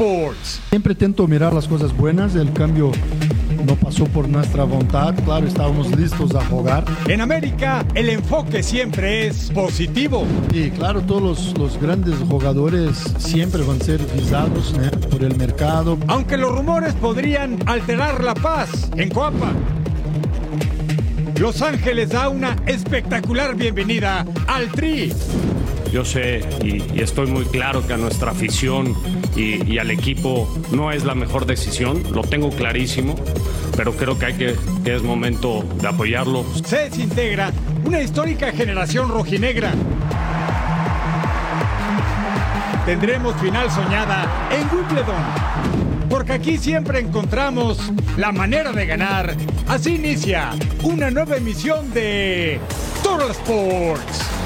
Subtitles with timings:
[0.00, 0.62] Sports.
[0.70, 2.90] Siempre intento mirar las cosas buenas, el cambio
[3.66, 6.86] no pasó por nuestra voluntad, claro, estábamos listos a jugar.
[7.06, 10.24] En América, el enfoque siempre es positivo.
[10.54, 14.90] Y claro, todos los, los grandes jugadores siempre van a ser visados ¿eh?
[15.10, 15.98] por el mercado.
[16.06, 19.52] Aunque los rumores podrían alterar la paz en Coapa.
[21.38, 25.12] Los Ángeles da una espectacular bienvenida al Tri.
[25.92, 28.94] Yo sé y, estoy muy claro que a nuestra afición
[29.34, 33.16] y, al equipo no es la mejor decisión, lo tengo clarísimo,
[33.76, 36.44] pero creo que, hay que, es momento de apoyarlo.
[36.64, 37.52] Se desintegra
[37.84, 39.72] una histórica generación rojinegra.
[42.86, 45.22] Tendremos final soñada en Wimbledon,
[46.08, 49.34] porque aquí siempre encontramos la manera de ganar.
[49.66, 50.50] Así inicia
[50.82, 52.60] una nueva emisión de
[53.02, 54.39] Total Sports.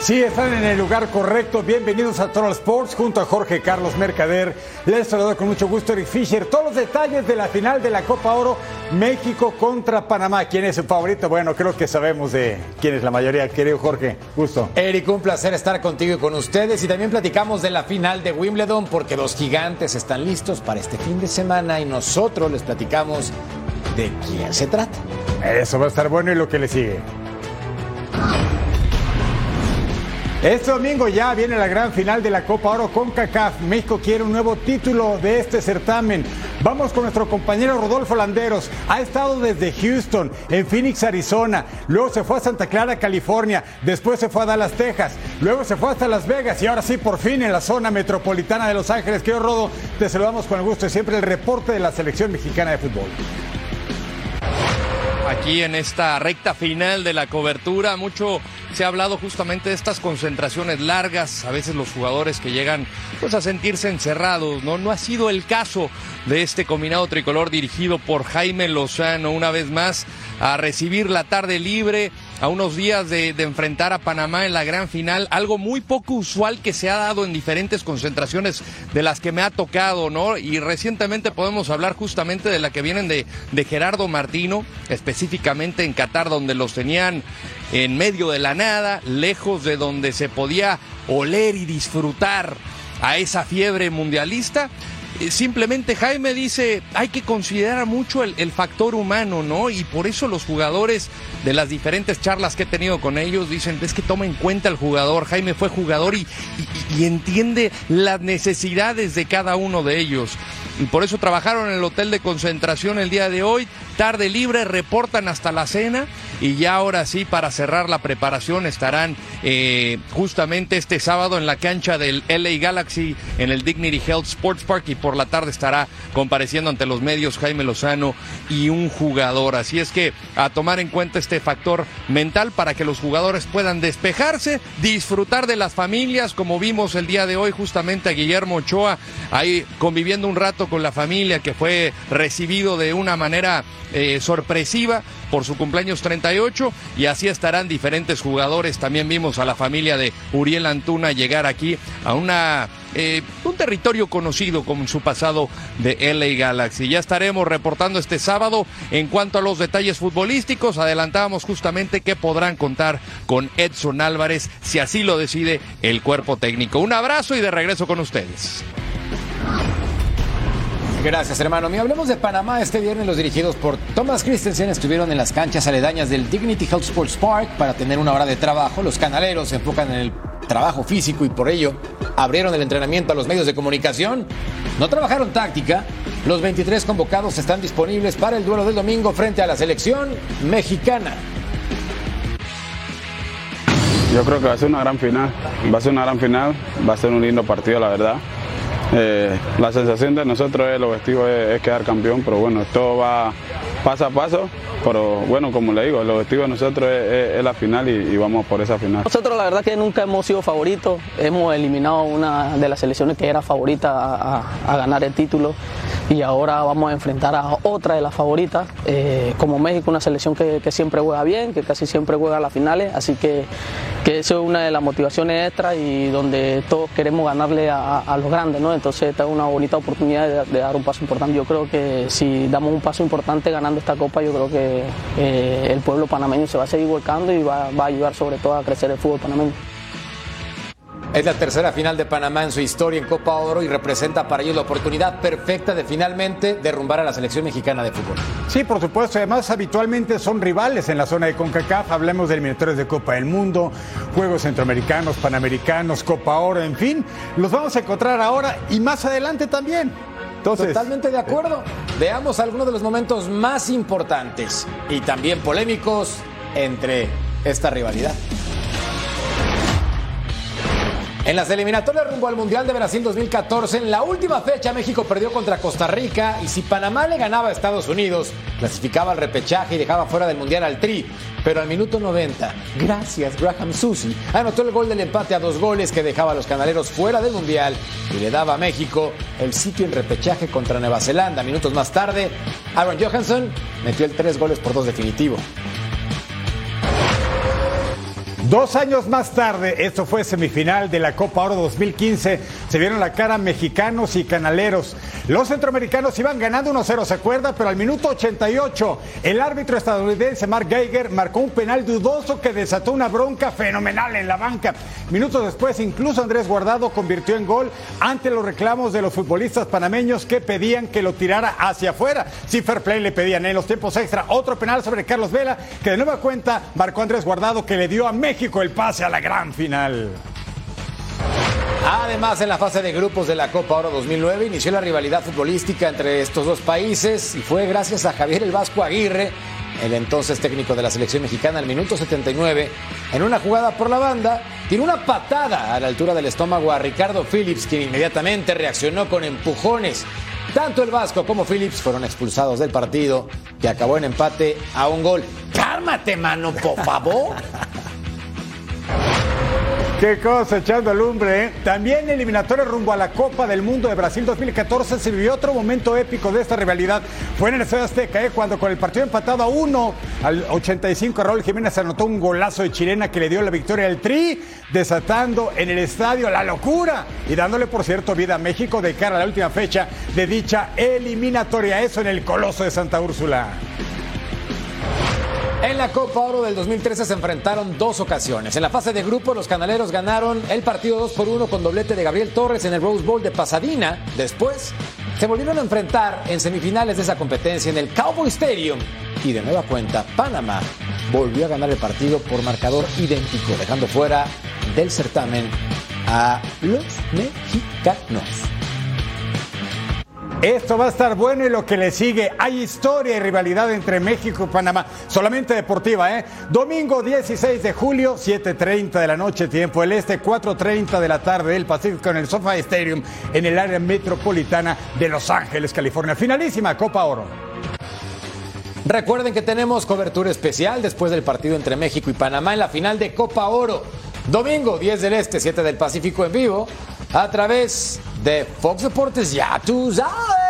[0.00, 1.62] Sí, están en el lugar correcto.
[1.62, 4.54] Bienvenidos a Total Sports junto a Jorge Carlos Mercader.
[4.86, 6.46] Les saludo con mucho gusto Eric Fisher.
[6.46, 8.56] Todos los detalles de la final de la Copa Oro
[8.92, 10.46] México contra Panamá.
[10.46, 11.28] ¿Quién es su favorito?
[11.28, 13.46] Bueno, creo que sabemos de quién es la mayoría.
[13.50, 14.70] Querido Jorge, gusto.
[14.74, 16.82] Eric, un placer estar contigo y con ustedes.
[16.82, 20.96] Y también platicamos de la final de Wimbledon porque los gigantes están listos para este
[20.96, 23.32] fin de semana y nosotros les platicamos
[23.98, 24.98] de quién se trata.
[25.44, 27.00] Eso va a estar bueno y lo que le sigue.
[30.42, 33.60] Este domingo ya viene la gran final de la Copa Oro con CACAF.
[33.60, 36.24] México quiere un nuevo título de este certamen.
[36.62, 38.70] Vamos con nuestro compañero Rodolfo Landeros.
[38.88, 41.66] Ha estado desde Houston, en Phoenix, Arizona.
[41.88, 43.62] Luego se fue a Santa Clara, California.
[43.82, 45.12] Después se fue a Dallas, Texas.
[45.42, 46.62] Luego se fue hasta Las Vegas.
[46.62, 49.22] Y ahora sí, por fin en la zona metropolitana de Los Ángeles.
[49.22, 52.70] Querido Rodo, te saludamos con el gusto de siempre el reporte de la selección mexicana
[52.70, 53.10] de fútbol
[55.30, 57.96] aquí en esta recta final de la cobertura.
[57.96, 58.40] Mucho
[58.74, 62.86] se ha hablado justamente de estas concentraciones largas, a veces los jugadores que llegan
[63.20, 64.76] pues a sentirse encerrados, ¿no?
[64.76, 65.88] No ha sido el caso
[66.26, 70.04] de este combinado tricolor dirigido por Jaime Lozano una vez más
[70.40, 74.88] a recibir la tarde libre a unos días de, enfrentar a Panamá en la gran
[74.88, 78.62] final, algo muy poco usual que se ha dado en diferentes concentraciones
[78.94, 80.38] de las que me ha tocado, ¿no?
[80.38, 85.92] Y recientemente podemos hablar justamente de la que vienen de, de Gerardo Martino, específicamente en
[85.92, 87.22] Qatar, donde los tenían
[87.72, 90.78] en medio de la nada, lejos de donde se podía
[91.08, 92.56] oler y disfrutar
[93.02, 94.70] a esa fiebre mundialista.
[95.20, 99.68] Eh, simplemente Jaime dice, hay que considerar mucho el, factor humano, ¿no?
[99.68, 101.10] Y por eso los jugadores
[101.44, 104.70] de las diferentes charlas que he tenido con ellos dicen, es que toma en cuenta
[104.70, 106.26] el jugador, Jaime fue jugador y,
[106.96, 110.38] y entiende las necesidades de cada uno de ellos.
[110.80, 113.68] Y por eso trabajaron en el hotel de concentración el día de hoy,
[113.98, 116.06] tarde libre, reportan hasta la cena
[116.40, 121.56] y ya ahora sí, para cerrar la preparación, estarán eh, justamente este sábado en la
[121.56, 125.86] cancha del LA Galaxy en el Dignity Health Sports Park y por la tarde estará
[126.14, 128.14] compareciendo ante los medios Jaime Lozano
[128.48, 129.56] y un jugador.
[129.56, 133.82] Así es que a tomar en cuenta este factor mental para que los jugadores puedan
[133.82, 138.96] despejarse, disfrutar de las familias, como vimos el día de hoy justamente a Guillermo Ochoa
[139.30, 145.02] ahí conviviendo un rato con la familia que fue recibido de una manera eh, sorpresiva
[145.30, 148.78] por su cumpleaños 38 y así estarán diferentes jugadores.
[148.78, 154.08] También vimos a la familia de Uriel Antuna llegar aquí a una eh, un territorio
[154.08, 155.48] conocido como su pasado
[155.78, 156.88] de LA Galaxy.
[156.88, 160.78] Ya estaremos reportando este sábado en cuanto a los detalles futbolísticos.
[160.78, 166.80] Adelantábamos justamente que podrán contar con Edson Álvarez si así lo decide el cuerpo técnico.
[166.80, 168.64] Un abrazo y de regreso con ustedes.
[171.02, 171.80] Gracias, hermano mío.
[171.80, 172.60] Hablemos de Panamá.
[172.60, 176.82] Este viernes los dirigidos por Thomas Christensen estuvieron en las canchas aledañas del Dignity Health
[176.82, 178.82] Sports Park para tener una hora de trabajo.
[178.82, 180.12] Los canaleros se enfocan en el
[180.46, 181.72] trabajo físico y por ello
[182.16, 184.26] abrieron el entrenamiento a los medios de comunicación.
[184.78, 185.86] No trabajaron táctica.
[186.26, 190.10] Los 23 convocados están disponibles para el duelo del domingo frente a la selección
[190.50, 191.14] mexicana.
[194.12, 195.32] Yo creo que va a ser una gran final.
[195.72, 196.54] Va a ser una gran final.
[196.86, 198.16] Va a ser un lindo partido, la verdad.
[198.92, 203.32] Eh, la sensación de nosotros, el objetivo es, quedar campeón, pero bueno, esto va
[203.84, 204.48] paso a paso,
[204.84, 208.60] pero bueno, como le digo, el objetivo de nosotros es, la final y, vamos por
[208.60, 209.04] esa final.
[209.04, 213.28] Nosotros la verdad que nunca hemos sido favoritos, hemos eliminado una de las selecciones que
[213.28, 215.54] era favorita a, ganar el título
[216.10, 220.34] y ahora vamos a enfrentar a otra de las favoritas, eh, como México, una selección
[220.34, 223.44] que, siempre juega bien, que casi siempre juega a las finales, así que,
[224.10, 228.60] eso es una de las motivaciones extras y donde todos queremos ganarle a, los grandes,
[228.60, 228.74] ¿no?
[228.74, 231.36] Entonces esta es una bonita oportunidad de, dar un paso importante.
[231.36, 234.82] Yo creo que si damos un paso importante ganando esta copa, yo creo que
[235.16, 238.56] eh, el pueblo panameño se va a seguir volcando y va, a ayudar sobre todo
[238.56, 239.52] a crecer el fútbol panameño.
[241.12, 244.44] Es la tercera final de Panamá en su historia en Copa Oro y representa para
[244.44, 248.16] ellos la oportunidad perfecta de finalmente derrumbar a la selección mexicana de fútbol.
[248.46, 249.18] Sí, por supuesto.
[249.18, 251.90] Además, habitualmente son rivales en la zona de CONCACAF.
[251.90, 253.72] Hablemos de eliminatorios de Copa del Mundo,
[254.14, 257.04] Juegos Centroamericanos, Panamericanos, Copa Oro, en fin.
[257.36, 259.90] Los vamos a encontrar ahora y más adelante también.
[260.36, 261.64] Entonces, Totalmente de acuerdo.
[261.98, 266.18] Veamos algunos de los momentos más importantes y también polémicos
[266.54, 267.08] entre
[267.44, 268.14] esta rivalidad.
[271.24, 275.30] En las eliminatorias rumbo al Mundial de Brasil 2014, en la última fecha México perdió
[275.30, 279.78] contra Costa Rica y si Panamá le ganaba a Estados Unidos, clasificaba al repechaje y
[279.78, 281.04] dejaba fuera del Mundial al Tri.
[281.44, 285.92] Pero al minuto 90, gracias Graham Susi, anotó el gol del empate a dos goles
[285.92, 287.74] que dejaba a los canaleros fuera del Mundial
[288.16, 291.42] y le daba a México el sitio en repechaje contra Nueva Zelanda.
[291.42, 292.30] Minutos más tarde,
[292.74, 293.50] Aaron Johansson
[293.84, 295.36] metió el tres goles por dos definitivo.
[298.50, 303.12] Dos años más tarde, esto fue semifinal de la Copa Oro 2015, se vieron la
[303.12, 304.96] cara mexicanos y canaleros.
[305.28, 307.54] Los centroamericanos iban ganando 1-0, ¿se acuerda?
[307.54, 312.90] Pero al minuto 88, el árbitro estadounidense Mark Geiger marcó un penal dudoso que desató
[312.90, 314.74] una bronca fenomenal en la banca.
[315.10, 317.70] Minutos después, incluso Andrés Guardado convirtió en gol
[318.00, 322.26] ante los reclamos de los futbolistas panameños que pedían que lo tirara hacia afuera.
[322.48, 324.24] Sí, fair play le pedían en los tiempos extra.
[324.26, 328.08] Otro penal sobre Carlos Vela, que de nueva cuenta marcó Andrés Guardado, que le dio
[328.08, 330.08] a México el pase a la gran final.
[331.86, 335.90] Además, en la fase de grupos de la Copa Oro 2009 inició la rivalidad futbolística
[335.90, 339.30] entre estos dos países y fue gracias a Javier el Vasco Aguirre,
[339.82, 342.70] el entonces técnico de la selección mexicana, al minuto 79,
[343.12, 346.78] en una jugada por la banda, tiró una patada a la altura del estómago a
[346.78, 350.06] Ricardo Phillips, quien inmediatamente reaccionó con empujones.
[350.54, 353.28] Tanto el Vasco como Phillips fueron expulsados del partido,
[353.60, 355.22] que acabó en empate a un gol.
[355.52, 357.36] ¡Cálmate, mano, por favor!
[360.00, 361.52] Qué cosa, echando lumbre, ¿eh?
[361.62, 365.94] También eliminatorio rumbo a la Copa del Mundo de Brasil 2014 se vivió otro momento
[365.94, 367.02] épico de esta rivalidad.
[367.38, 368.30] Fue en el Estadio Azteca, ¿eh?
[368.34, 369.92] cuando con el partido empatado a uno,
[370.22, 374.00] al 85 Raúl Jiménez anotó un golazo de chilena que le dio la victoria al
[374.00, 374.40] Tri,
[374.72, 379.16] desatando en el estadio la locura y dándole, por cierto, vida a México de cara
[379.16, 379.86] a la última fecha
[380.16, 381.82] de dicha eliminatoria.
[381.82, 383.48] Eso en el Coloso de Santa Úrsula.
[385.62, 388.56] En la Copa Oro del 2013 se enfrentaron dos ocasiones.
[388.56, 391.94] En la fase de grupo, los canaleros ganaron el partido 2 por 1 con doblete
[391.94, 394.02] de Gabriel Torres en el Rose Bowl de Pasadena.
[394.16, 394.72] Después,
[395.18, 398.78] se volvieron a enfrentar en semifinales de esa competencia en el Cowboy Stadium.
[399.22, 400.60] Y de nueva cuenta, Panamá
[401.12, 404.24] volvió a ganar el partido por marcador idéntico, dejando fuera
[404.74, 405.50] del certamen
[406.06, 408.59] a los mexicanos.
[410.42, 412.32] Esto va a estar bueno y lo que le sigue.
[412.38, 414.86] Hay historia y rivalidad entre México y Panamá.
[415.06, 416.24] Solamente deportiva, ¿eh?
[416.48, 421.52] Domingo 16 de julio, 7.30 de la noche, tiempo del este, 4.30 de la tarde
[421.52, 423.02] del Pacífico en el SoFi Stadium,
[423.34, 426.16] en el área metropolitana de Los Ángeles, California.
[426.16, 427.24] Finalísima Copa Oro.
[428.86, 432.98] Recuerden que tenemos cobertura especial después del partido entre México y Panamá en la final
[432.98, 433.82] de Copa Oro.
[434.28, 436.66] Domingo 10 del Este, 7 del Pacífico en vivo
[437.12, 439.32] a través de Fox Deportes.
[439.32, 440.40] Ya tú sabes.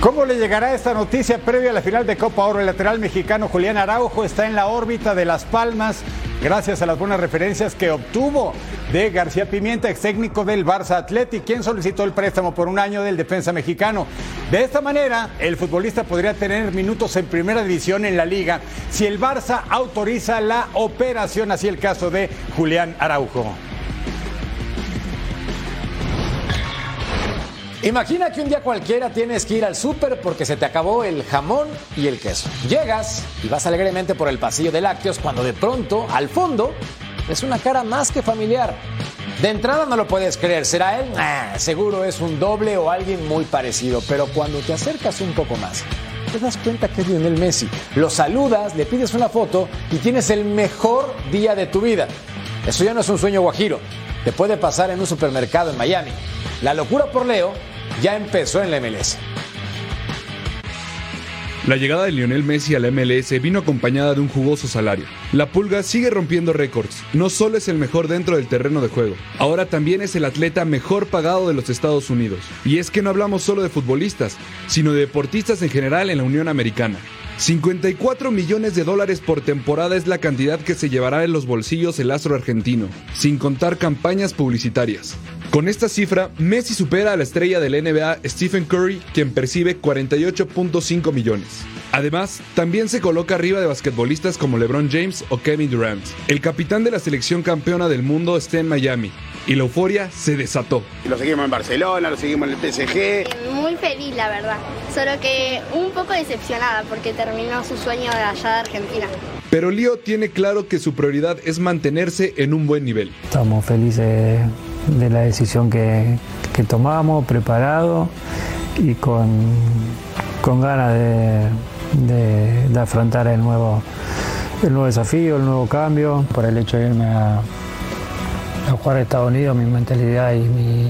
[0.00, 2.60] ¿Cómo le llegará esta noticia previa a la final de Copa Oro?
[2.60, 6.02] El lateral mexicano Julián Araujo está en la órbita de Las Palmas
[6.42, 8.52] gracias a las buenas referencias que obtuvo
[8.96, 13.02] de García Pimienta, ex técnico del Barça Athletic, quien solicitó el préstamo por un año
[13.02, 14.06] del defensa mexicano.
[14.50, 19.04] De esta manera, el futbolista podría tener minutos en primera división en la liga si
[19.04, 23.44] el Barça autoriza la operación, así el caso de Julián Araujo.
[27.82, 31.22] Imagina que un día cualquiera tienes que ir al súper porque se te acabó el
[31.22, 32.48] jamón y el queso.
[32.66, 36.72] Llegas y vas alegremente por el pasillo de lácteos cuando de pronto, al fondo,
[37.28, 38.74] es una cara más que familiar.
[39.40, 41.06] De entrada no lo puedes creer, ¿será él?
[41.58, 45.84] Seguro es un doble o alguien muy parecido, pero cuando te acercas un poco más,
[46.32, 47.68] te das cuenta que es Lionel Messi.
[47.94, 52.08] Lo saludas, le pides una foto y tienes el mejor día de tu vida.
[52.66, 53.78] Eso ya no es un sueño guajiro,
[54.24, 56.10] te puede pasar en un supermercado en Miami.
[56.62, 57.52] La locura por Leo
[58.02, 59.18] ya empezó en la MLS.
[61.66, 65.04] La llegada de Lionel Messi a la MLS vino acompañada de un jugoso salario.
[65.32, 67.02] La Pulga sigue rompiendo récords.
[67.12, 70.64] No solo es el mejor dentro del terreno de juego, ahora también es el atleta
[70.64, 72.38] mejor pagado de los Estados Unidos.
[72.64, 74.36] Y es que no hablamos solo de futbolistas,
[74.68, 76.98] sino de deportistas en general en la Unión Americana.
[77.38, 81.98] 54 millones de dólares por temporada es la cantidad que se llevará en los bolsillos
[81.98, 85.16] el astro argentino, sin contar campañas publicitarias.
[85.50, 91.12] Con esta cifra, Messi supera a la estrella del NBA Stephen Curry, quien percibe 48.5
[91.12, 91.64] millones.
[91.92, 96.04] Además, también se coloca arriba de basquetbolistas como LeBron James o Kevin Durant.
[96.28, 99.12] El capitán de la selección campeona del mundo está en Miami
[99.46, 100.82] y la euforia se desató.
[101.08, 103.52] Lo seguimos en Barcelona, lo seguimos en el PSG.
[103.52, 104.58] Muy feliz, la verdad.
[104.92, 109.06] Solo que un poco decepcionada porque terminó su sueño de allá de Argentina.
[109.48, 113.12] Pero Lío tiene claro que su prioridad es mantenerse en un buen nivel.
[113.24, 114.40] Estamos felices
[114.86, 116.18] de la decisión que,
[116.52, 118.08] que tomamos, preparado
[118.78, 119.28] y con,
[120.40, 121.48] con ganas de,
[122.68, 123.82] de, afrontar el nuevo,
[124.62, 126.24] el nuevo desafío, el nuevo cambio.
[126.32, 127.38] Por el hecho de irme a,
[128.68, 130.88] a jugar a Estados Unidos, mi mentalidad y mi,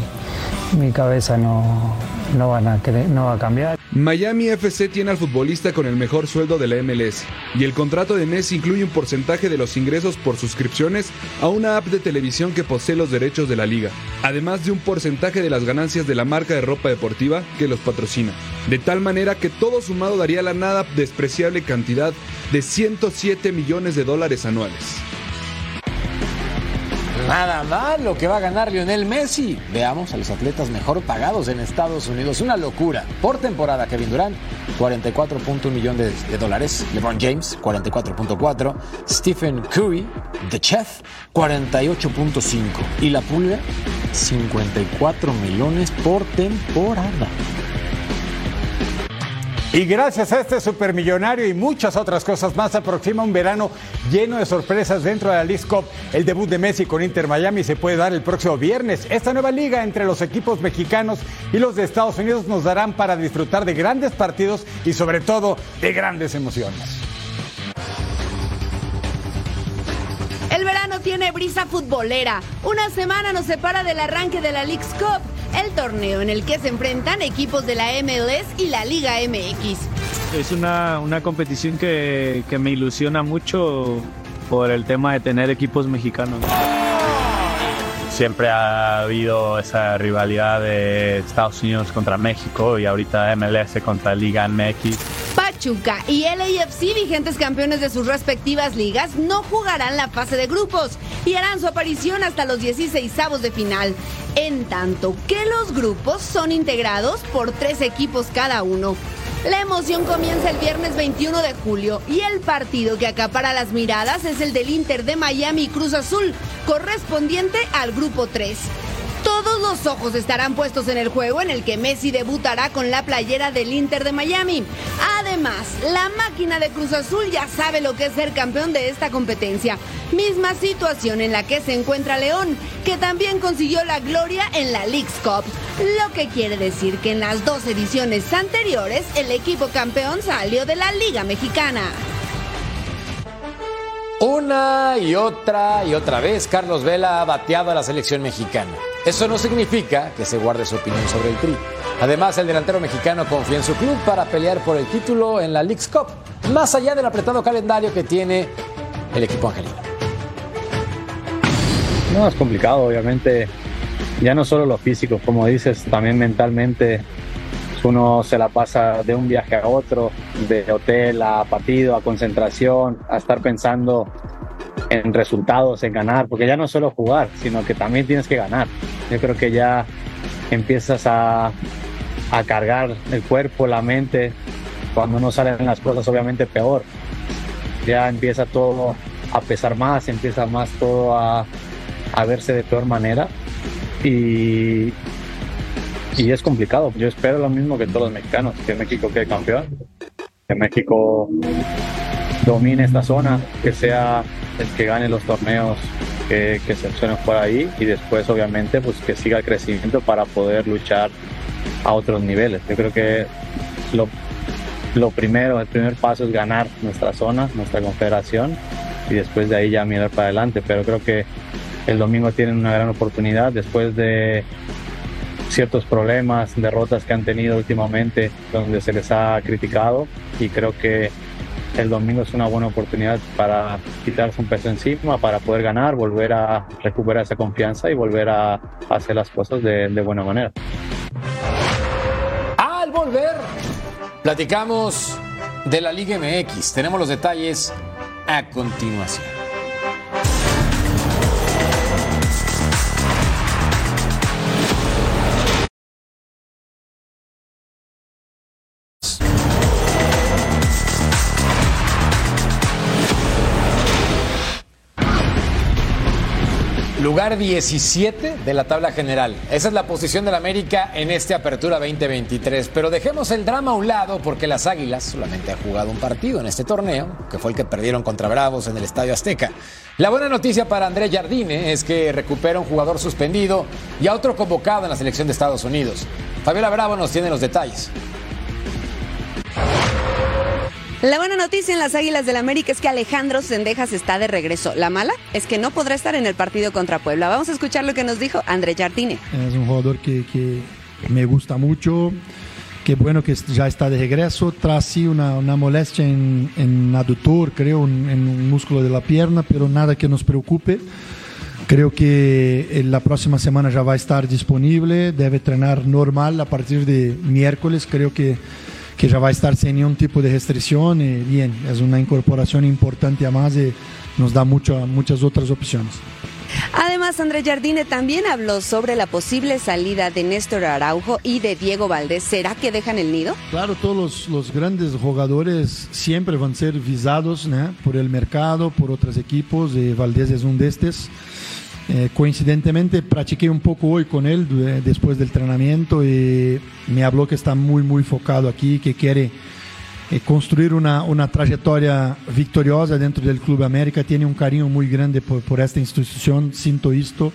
[0.79, 1.95] mi cabeza no,
[2.37, 3.79] no, van a, no va a cambiar.
[3.93, 8.17] Miami FC tiene al futbolista con el mejor sueldo de la MLS y el contrato
[8.17, 12.53] de Messi incluye un porcentaje de los ingresos por suscripciones a una app de televisión
[12.53, 13.91] que posee los derechos de la liga,
[14.23, 17.81] además de un porcentaje de las ganancias de la marca de ropa deportiva que los
[17.81, 18.33] patrocina,
[18.69, 22.13] de tal manera que todo sumado daría la nada despreciable cantidad
[22.53, 24.97] de 107 millones de dólares anuales.
[27.29, 29.59] Nada mal lo que va a ganar Lionel Messi.
[29.73, 32.41] Veamos a los atletas mejor pagados en Estados Unidos.
[32.41, 33.05] Una locura.
[33.21, 34.37] Por temporada, Kevin Durant,
[34.79, 36.87] 44.1 millones de, de dólares.
[36.95, 38.77] LeBron James, 44.4.
[39.09, 40.07] Stephen Curry,
[40.51, 41.01] The Chef,
[41.35, 42.61] 48.5.
[43.01, 43.59] Y la pulga,
[44.13, 47.27] 54 millones por temporada.
[49.77, 53.71] Y gracias a este supermillonario y muchas otras cosas más, aproxima un verano
[54.11, 55.85] lleno de sorpresas dentro de la League Cup.
[56.15, 59.07] El debut de Messi con Inter Miami se puede dar el próximo viernes.
[59.11, 61.19] Esta nueva liga entre los equipos mexicanos
[61.53, 65.59] y los de Estados Unidos nos darán para disfrutar de grandes partidos y sobre todo
[65.83, 66.81] de grandes emociones.
[70.51, 72.41] El verano tiene brisa futbolera.
[72.65, 75.21] Una semana nos separa del arranque de la League's Cup,
[75.61, 79.79] el torneo en el que se enfrentan equipos de la MLS y la Liga MX.
[80.35, 84.01] Es una, una competición que, que me ilusiona mucho
[84.49, 86.41] por el tema de tener equipos mexicanos.
[88.17, 94.49] Siempre ha habido esa rivalidad de Estados Unidos contra México y ahorita MLS contra Liga
[94.49, 94.97] MX.
[95.35, 100.93] Pachuca y LAFC, vigentes campeones de sus respectivas ligas, no jugarán la fase de grupos
[101.27, 103.95] y harán su aparición hasta los 16 avos de final.
[104.35, 108.97] En tanto que los grupos son integrados por tres equipos cada uno.
[109.45, 114.25] La emoción comienza el viernes 21 de julio y el partido que acapara las miradas
[114.25, 116.35] es el del Inter de Miami Cruz Azul,
[116.67, 118.59] correspondiente al grupo 3.
[119.69, 123.51] Los ojos estarán puestos en el juego en el que Messi debutará con la playera
[123.51, 124.63] del Inter de Miami.
[125.19, 129.11] Además, la máquina de Cruz Azul ya sabe lo que es ser campeón de esta
[129.11, 129.77] competencia.
[130.13, 134.87] Misma situación en la que se encuentra León, que también consiguió la gloria en la
[134.87, 135.45] League's Cup.
[135.79, 140.77] Lo que quiere decir que en las dos ediciones anteriores el equipo campeón salió de
[140.77, 141.83] la Liga Mexicana.
[144.27, 148.73] Una y otra y otra vez Carlos Vela ha bateado a la selección mexicana.
[149.05, 151.55] Eso no significa que se guarde su opinión sobre el Tri.
[152.01, 155.63] Además, el delantero mexicano confía en su club para pelear por el título en la
[155.63, 156.09] League's Cup,
[156.53, 158.49] más allá del apretado calendario que tiene
[159.15, 159.77] el equipo angelino.
[162.13, 163.47] No, es complicado, obviamente.
[164.21, 167.01] Ya no solo lo físico, como dices, también mentalmente.
[167.85, 170.11] Uno se la pasa de un viaje a otro,
[170.49, 174.09] de hotel a partido, a concentración, a estar pensando
[174.91, 178.67] en resultados, en ganar, porque ya no solo jugar, sino que también tienes que ganar.
[179.11, 179.85] Yo creo que ya
[180.51, 181.53] empiezas a,
[182.31, 184.33] a cargar el cuerpo, la mente.
[184.95, 186.83] Cuando no salen las cosas, obviamente peor.
[187.87, 188.97] Ya empieza todo
[189.33, 191.45] a pesar más, empieza más todo a,
[192.15, 193.29] a verse de peor manera.
[194.03, 194.93] Y,
[196.17, 196.93] y es complicado.
[196.97, 199.67] Yo espero lo mismo que todos los mexicanos, que México quede campeón,
[200.49, 201.29] que México
[202.45, 204.23] domine esta zona, que sea
[204.59, 205.77] el que gane los torneos
[206.29, 210.67] que, se suelen por ahí y después obviamente pues que siga el crecimiento para poder
[210.67, 211.11] luchar
[211.85, 212.63] a otros niveles.
[212.69, 213.27] Yo creo que
[213.93, 214.09] lo,
[214.95, 218.57] lo primero, el primer paso es ganar nuestra zona, nuestra confederación
[219.11, 220.63] y después de ahí ya mirar para adelante.
[220.67, 221.25] Pero creo que
[221.87, 224.45] el domingo tienen una gran oportunidad después de
[225.49, 230.07] ciertos problemas, derrotas que han tenido últimamente, donde se les ha criticado
[230.39, 231.11] y creo que
[231.77, 236.33] el domingo es una buena oportunidad para quitarse un peso encima, para poder ganar, volver
[236.33, 240.53] a recuperar esa confianza y volver a hacer las cosas de, de buena manera.
[242.57, 243.35] Al volver,
[244.23, 245.19] platicamos
[245.67, 246.73] de la Liga MX.
[246.73, 247.73] Tenemos los detalles
[248.27, 249.36] a continuación.
[267.27, 269.35] Lugar 17 de la tabla general.
[269.51, 272.71] Esa es la posición del América en este Apertura 2023.
[272.73, 276.39] Pero dejemos el drama a un lado porque las Águilas solamente han jugado un partido
[276.39, 279.51] en este torneo, que fue el que perdieron contra Bravos en el Estadio Azteca.
[279.99, 283.67] La buena noticia para Andrés Jardine es que recupera un jugador suspendido
[284.01, 286.07] y a otro convocado en la selección de Estados Unidos.
[286.45, 287.91] Fabiola Bravo nos tiene los detalles.
[291.03, 294.75] La buena noticia en las Águilas del América es que Alejandro Sendejas está de regreso.
[294.75, 297.29] La mala es que no podrá estar en el partido contra Puebla.
[297.29, 299.19] Vamos a escuchar lo que nos dijo André Jardine.
[299.47, 300.25] Es un jugador que,
[301.11, 302.13] me gusta mucho.
[302.83, 307.85] Qué bueno que ya está de regreso, tras sí una, molestia en, en, aductor, creo,
[307.85, 310.79] en, un músculo de la pierna, pero nada que nos preocupe.
[311.67, 316.87] Creo que la próxima semana ya va a estar disponible, debe entrenar normal a partir
[316.87, 318.39] de miércoles, creo que
[318.97, 321.01] que ya va a estar sin ningún tipo de restricción.
[321.01, 323.73] Y bien, es una incorporación importante a más y
[324.19, 325.95] nos da mucho, muchas otras opciones.
[326.73, 331.89] Además, Andrés Jardine también habló sobre la posible salida de Néstor Araujo y de Diego
[331.89, 332.23] Valdés.
[332.23, 333.35] ¿Será que dejan el nido?
[333.51, 337.75] Claro, todos los, los grandes jugadores siempre van a ser visados ¿no?
[337.85, 339.75] por el mercado, por otros equipos.
[339.75, 341.09] Y Valdés es uno de estos.
[341.89, 347.37] Eh, coincidentemente practiqué un poco hoy con él después del entrenamiento y me habló que
[347.37, 349.31] está muy muy focado aquí, que quiere
[350.11, 355.21] eh, construir una, una, trayectoria victoriosa dentro del Club América, tiene un cariño muy grande
[355.21, 357.33] por, por esta institución, siento esto,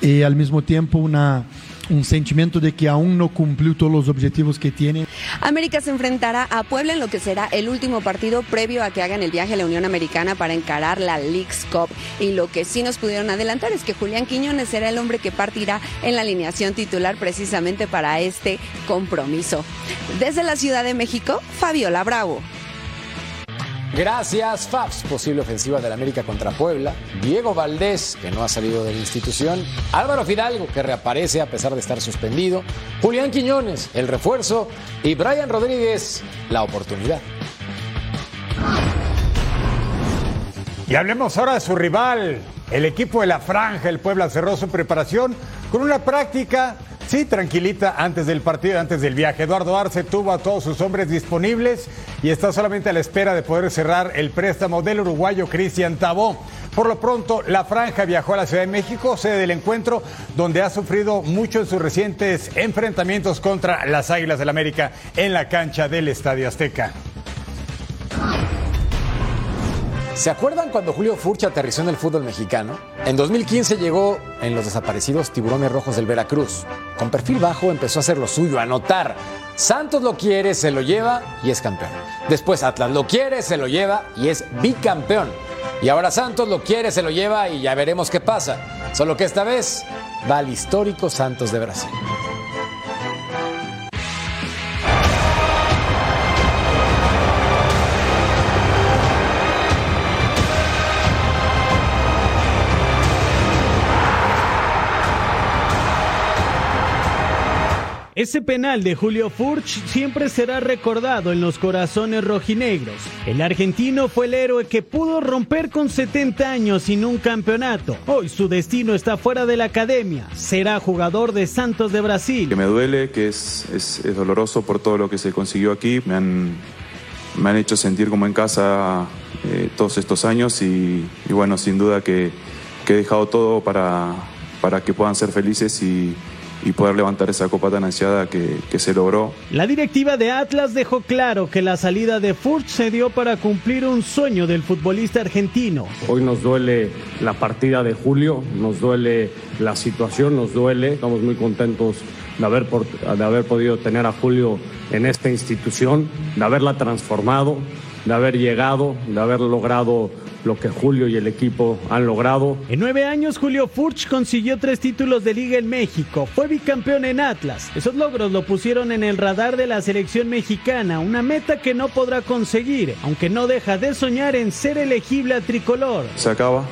[0.00, 1.44] y al mismo tiempo una,
[1.90, 5.06] un sentimiento de que aún no cumplió todos los objetivos que tiene.
[5.40, 9.02] América se enfrentará a Puebla en lo que será el último partido previo a que
[9.02, 11.88] hagan el viaje a la Unión Americana para encarar la League's Cup.
[12.20, 15.32] Y lo que sí nos pudieron adelantar es que Julián Quiñones será el hombre que
[15.32, 19.64] partirá en la alineación titular precisamente para este compromiso.
[20.18, 22.42] Desde la Ciudad de México, Fabiola Bravo.
[23.98, 25.02] Gracias, Fabs.
[25.10, 26.94] Posible ofensiva del América contra Puebla.
[27.20, 29.60] Diego Valdés, que no ha salido de la institución.
[29.90, 32.62] Álvaro Fidalgo, que reaparece a pesar de estar suspendido.
[33.02, 34.68] Julián Quiñones, el refuerzo.
[35.02, 37.20] Y Brian Rodríguez, la oportunidad.
[40.86, 42.38] Y hablemos ahora de su rival.
[42.70, 45.34] El equipo de la Franja, el Puebla, cerró su preparación
[45.72, 46.76] con una práctica
[47.08, 49.44] Sí, tranquilita antes del partido, antes del viaje.
[49.44, 51.88] Eduardo Arce tuvo a todos sus hombres disponibles
[52.22, 56.38] y está solamente a la espera de poder cerrar el préstamo del uruguayo Cristian Tabó.
[56.74, 60.02] Por lo pronto, la franja viajó a la Ciudad de México, sede del encuentro,
[60.36, 65.48] donde ha sufrido mucho en sus recientes enfrentamientos contra las Águilas del América en la
[65.48, 66.92] cancha del Estadio Azteca.
[70.18, 72.76] ¿Se acuerdan cuando Julio Furch aterrizó en el fútbol mexicano?
[73.04, 76.64] En 2015 llegó en los desaparecidos Tiburones Rojos del Veracruz.
[76.98, 79.14] Con perfil bajo empezó a hacer lo suyo, a anotar.
[79.54, 81.92] Santos lo quiere, se lo lleva y es campeón.
[82.28, 85.28] Después Atlas lo quiere, se lo lleva y es bicampeón.
[85.82, 88.90] Y ahora Santos lo quiere, se lo lleva y ya veremos qué pasa.
[88.94, 89.84] Solo que esta vez
[90.28, 91.90] va al histórico Santos de Brasil.
[108.18, 112.96] Ese penal de Julio Furch siempre será recordado en los corazones rojinegros.
[113.26, 117.96] El argentino fue el héroe que pudo romper con 70 años sin un campeonato.
[118.08, 120.28] Hoy su destino está fuera de la academia.
[120.34, 122.48] Será jugador de Santos de Brasil.
[122.48, 126.00] Que me duele, que es, doloroso por todo lo que se consiguió aquí.
[126.04, 126.56] Me han,
[127.36, 129.06] me han hecho sentir como en casa
[129.44, 132.32] eh, todos estos años y, y, bueno, sin duda que,
[132.84, 134.12] que he dejado todo para,
[134.60, 136.16] para que puedan ser felices y
[136.64, 139.32] y poder levantar esa copa tan ansiada que, que, se logró.
[139.50, 143.84] La directiva de Atlas dejó claro que la salida de Furch se dio para cumplir
[143.84, 145.86] un sueño del futbolista argentino.
[146.08, 146.90] Hoy nos duele
[147.20, 151.98] la partida de Julio, nos duele la situación, nos duele, estamos muy contentos
[152.38, 154.58] de haber, por, de haber podido tener a Julio
[154.90, 157.58] en esta institución, de haberla transformado,
[158.04, 160.10] de haber llegado, de haber logrado
[160.44, 162.56] lo que Julio y el equipo han logrado.
[162.68, 166.26] En nueve años, Julio Furch consiguió tres títulos de liga en México.
[166.26, 167.70] Fue bicampeón en Atlas.
[167.74, 171.88] Esos logros lo pusieron en el radar de la selección mexicana, una meta que no
[171.88, 176.06] podrá conseguir, aunque no deja de soñar en ser elegible a tricolor.
[176.16, 176.64] Se acaba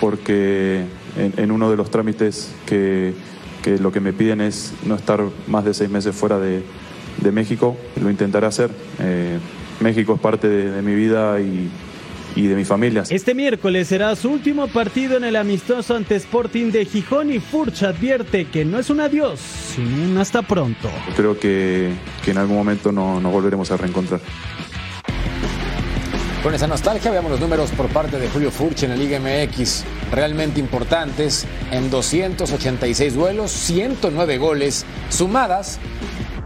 [0.00, 0.84] porque
[1.16, 3.14] en, en uno de los trámites que,
[3.62, 6.62] que, lo que me piden es no estar más de seis meses fuera de,
[7.20, 8.70] de México, lo intentaré hacer.
[9.00, 9.38] Eh,
[9.80, 11.68] México es parte de, de mi vida y,
[12.34, 13.04] y de mi familia.
[13.08, 17.82] Este miércoles será su último partido en el amistoso ante Sporting de Gijón y Furch
[17.82, 20.90] advierte que no es un adiós, sino un hasta pronto.
[21.16, 21.92] Creo que,
[22.24, 24.20] que en algún momento nos no volveremos a reencontrar.
[26.42, 29.84] Con esa nostalgia veamos los números por parte de Julio Furch en la Liga MX.
[30.10, 35.78] realmente importantes en 286 duelos, 109 goles, sumadas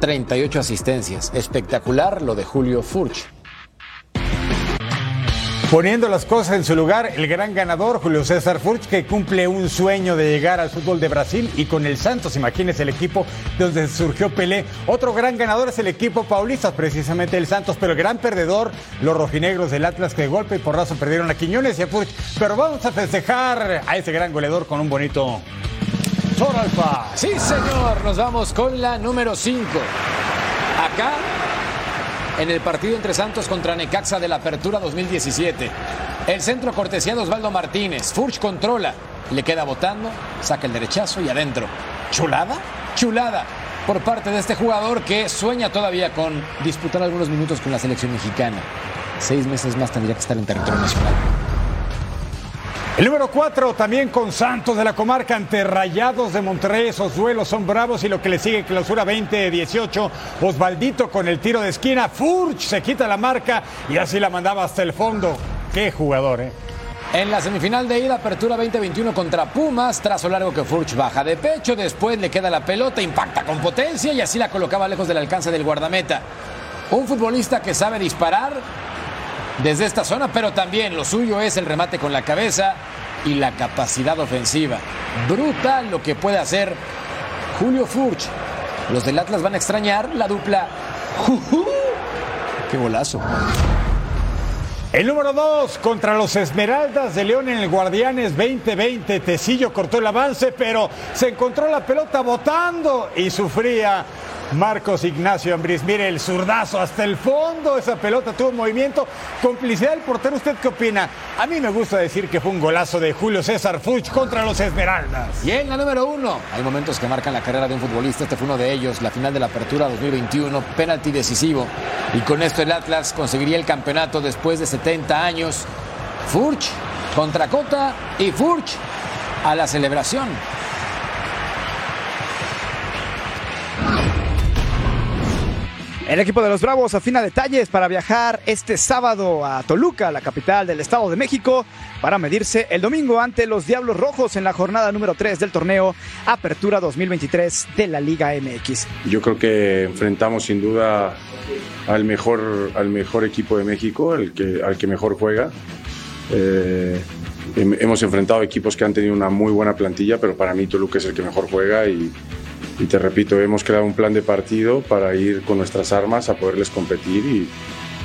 [0.01, 1.33] 38 asistencias.
[1.35, 3.36] Espectacular lo de Julio Furch.
[5.71, 9.69] Poniendo las cosas en su lugar, el gran ganador, Julio César Furch, que cumple un
[9.69, 13.27] sueño de llegar al fútbol de Brasil y con el Santos, imagínense el equipo
[13.59, 14.65] donde surgió Pelé.
[14.87, 18.71] Otro gran ganador es el equipo paulista, precisamente el Santos, pero el gran perdedor,
[19.03, 22.11] los rojinegros del Atlas, que de golpe y porrazo perdieron a Quiñones y a Furch.
[22.39, 25.41] Pero vamos a festejar a ese gran goleador con un bonito
[26.39, 27.07] Alfa.
[27.17, 29.67] Sí, señor, nos vamos con la número 5.
[30.79, 31.15] Acá
[32.39, 35.71] en el partido entre Santos contra Necaxa de la Apertura 2017.
[36.27, 38.13] El centro cortesía de Osvaldo Martínez.
[38.13, 38.95] Furch controla,
[39.31, 40.11] le queda botando,
[40.43, 41.67] saca el derechazo y adentro.
[42.11, 42.57] ¿Chulada?
[42.95, 43.45] Chulada
[43.87, 48.13] por parte de este jugador que sueña todavía con disputar algunos minutos con la selección
[48.13, 48.59] mexicana.
[49.21, 51.15] Seis meses más tendría que estar en territorio nacional.
[52.99, 56.89] El número 4 también con Santos de la comarca ante Rayados de Monterrey.
[56.89, 60.11] Esos duelos son bravos y lo que le sigue clausura 20-18.
[60.41, 62.09] Osvaldito con el tiro de esquina.
[62.09, 65.37] Furch se quita la marca y así la mandaba hasta el fondo.
[65.75, 66.53] Qué jugador, ¿eh?
[67.13, 71.37] En la semifinal de ida, apertura 2021 contra Pumas, trazo largo que Furch baja de
[71.37, 75.19] pecho, después le queda la pelota, impacta con potencia y así la colocaba lejos del
[75.19, 76.23] alcance del guardameta.
[76.91, 78.55] Un futbolista que sabe disparar,
[79.63, 82.75] desde esta zona, pero también lo suyo es el remate con la cabeza
[83.25, 84.79] y la capacidad ofensiva.
[85.29, 86.75] Brutal lo que puede hacer
[87.59, 88.27] Julio Furch.
[88.93, 90.69] Los del Atlas van a extrañar la dupla.
[92.71, 93.21] ¡Qué golazo!
[94.93, 99.21] El número 2 contra los Esmeraldas de León en el Guardianes 2020.
[99.21, 104.05] Tecillo cortó el avance, pero se encontró la pelota botando y sufría
[104.53, 105.83] Marcos Ignacio Ambriz.
[105.83, 107.77] Mire el zurdazo hasta el fondo.
[107.79, 109.07] Esa pelota tuvo movimiento.
[109.43, 110.37] Complicidad del portero.
[110.37, 111.09] ¿Usted qué opina?
[111.39, 114.59] A mí me gusta decir que fue un golazo de Julio César Fuch contra los
[114.61, 115.45] Esmeraldas.
[115.45, 118.25] Y en la número uno, hay momentos que marcan la carrera de un futbolista.
[118.25, 119.03] Este fue uno de ellos.
[119.03, 120.61] La final de la Apertura 2021.
[120.77, 121.67] Penalti decisivo.
[122.15, 125.65] Y con esto el Atlas conseguiría el campeonato después de 70 años.
[126.29, 126.69] Furch
[127.15, 128.77] contra Cota y Furch
[129.45, 130.29] a la celebración.
[136.09, 140.65] El equipo de los Bravos afina detalles para viajar este sábado a Toluca, la capital
[140.65, 141.67] del Estado de México,
[142.01, 145.97] para medirse el domingo ante los Diablos Rojos en la jornada número 3 del torneo
[146.27, 148.87] Apertura 2023 de la Liga MX.
[149.07, 151.17] Yo creo que enfrentamos sin duda
[151.89, 155.51] al mejor, al mejor equipo de México, el que, al que mejor juega.
[156.31, 157.01] Eh,
[157.57, 161.05] hemos enfrentado equipos que han tenido una muy buena plantilla, pero para mí Toluca es
[161.05, 162.13] el que mejor juega y
[162.79, 166.37] y te repito, hemos creado un plan de partido para ir con nuestras armas a
[166.37, 167.49] poderles competir y,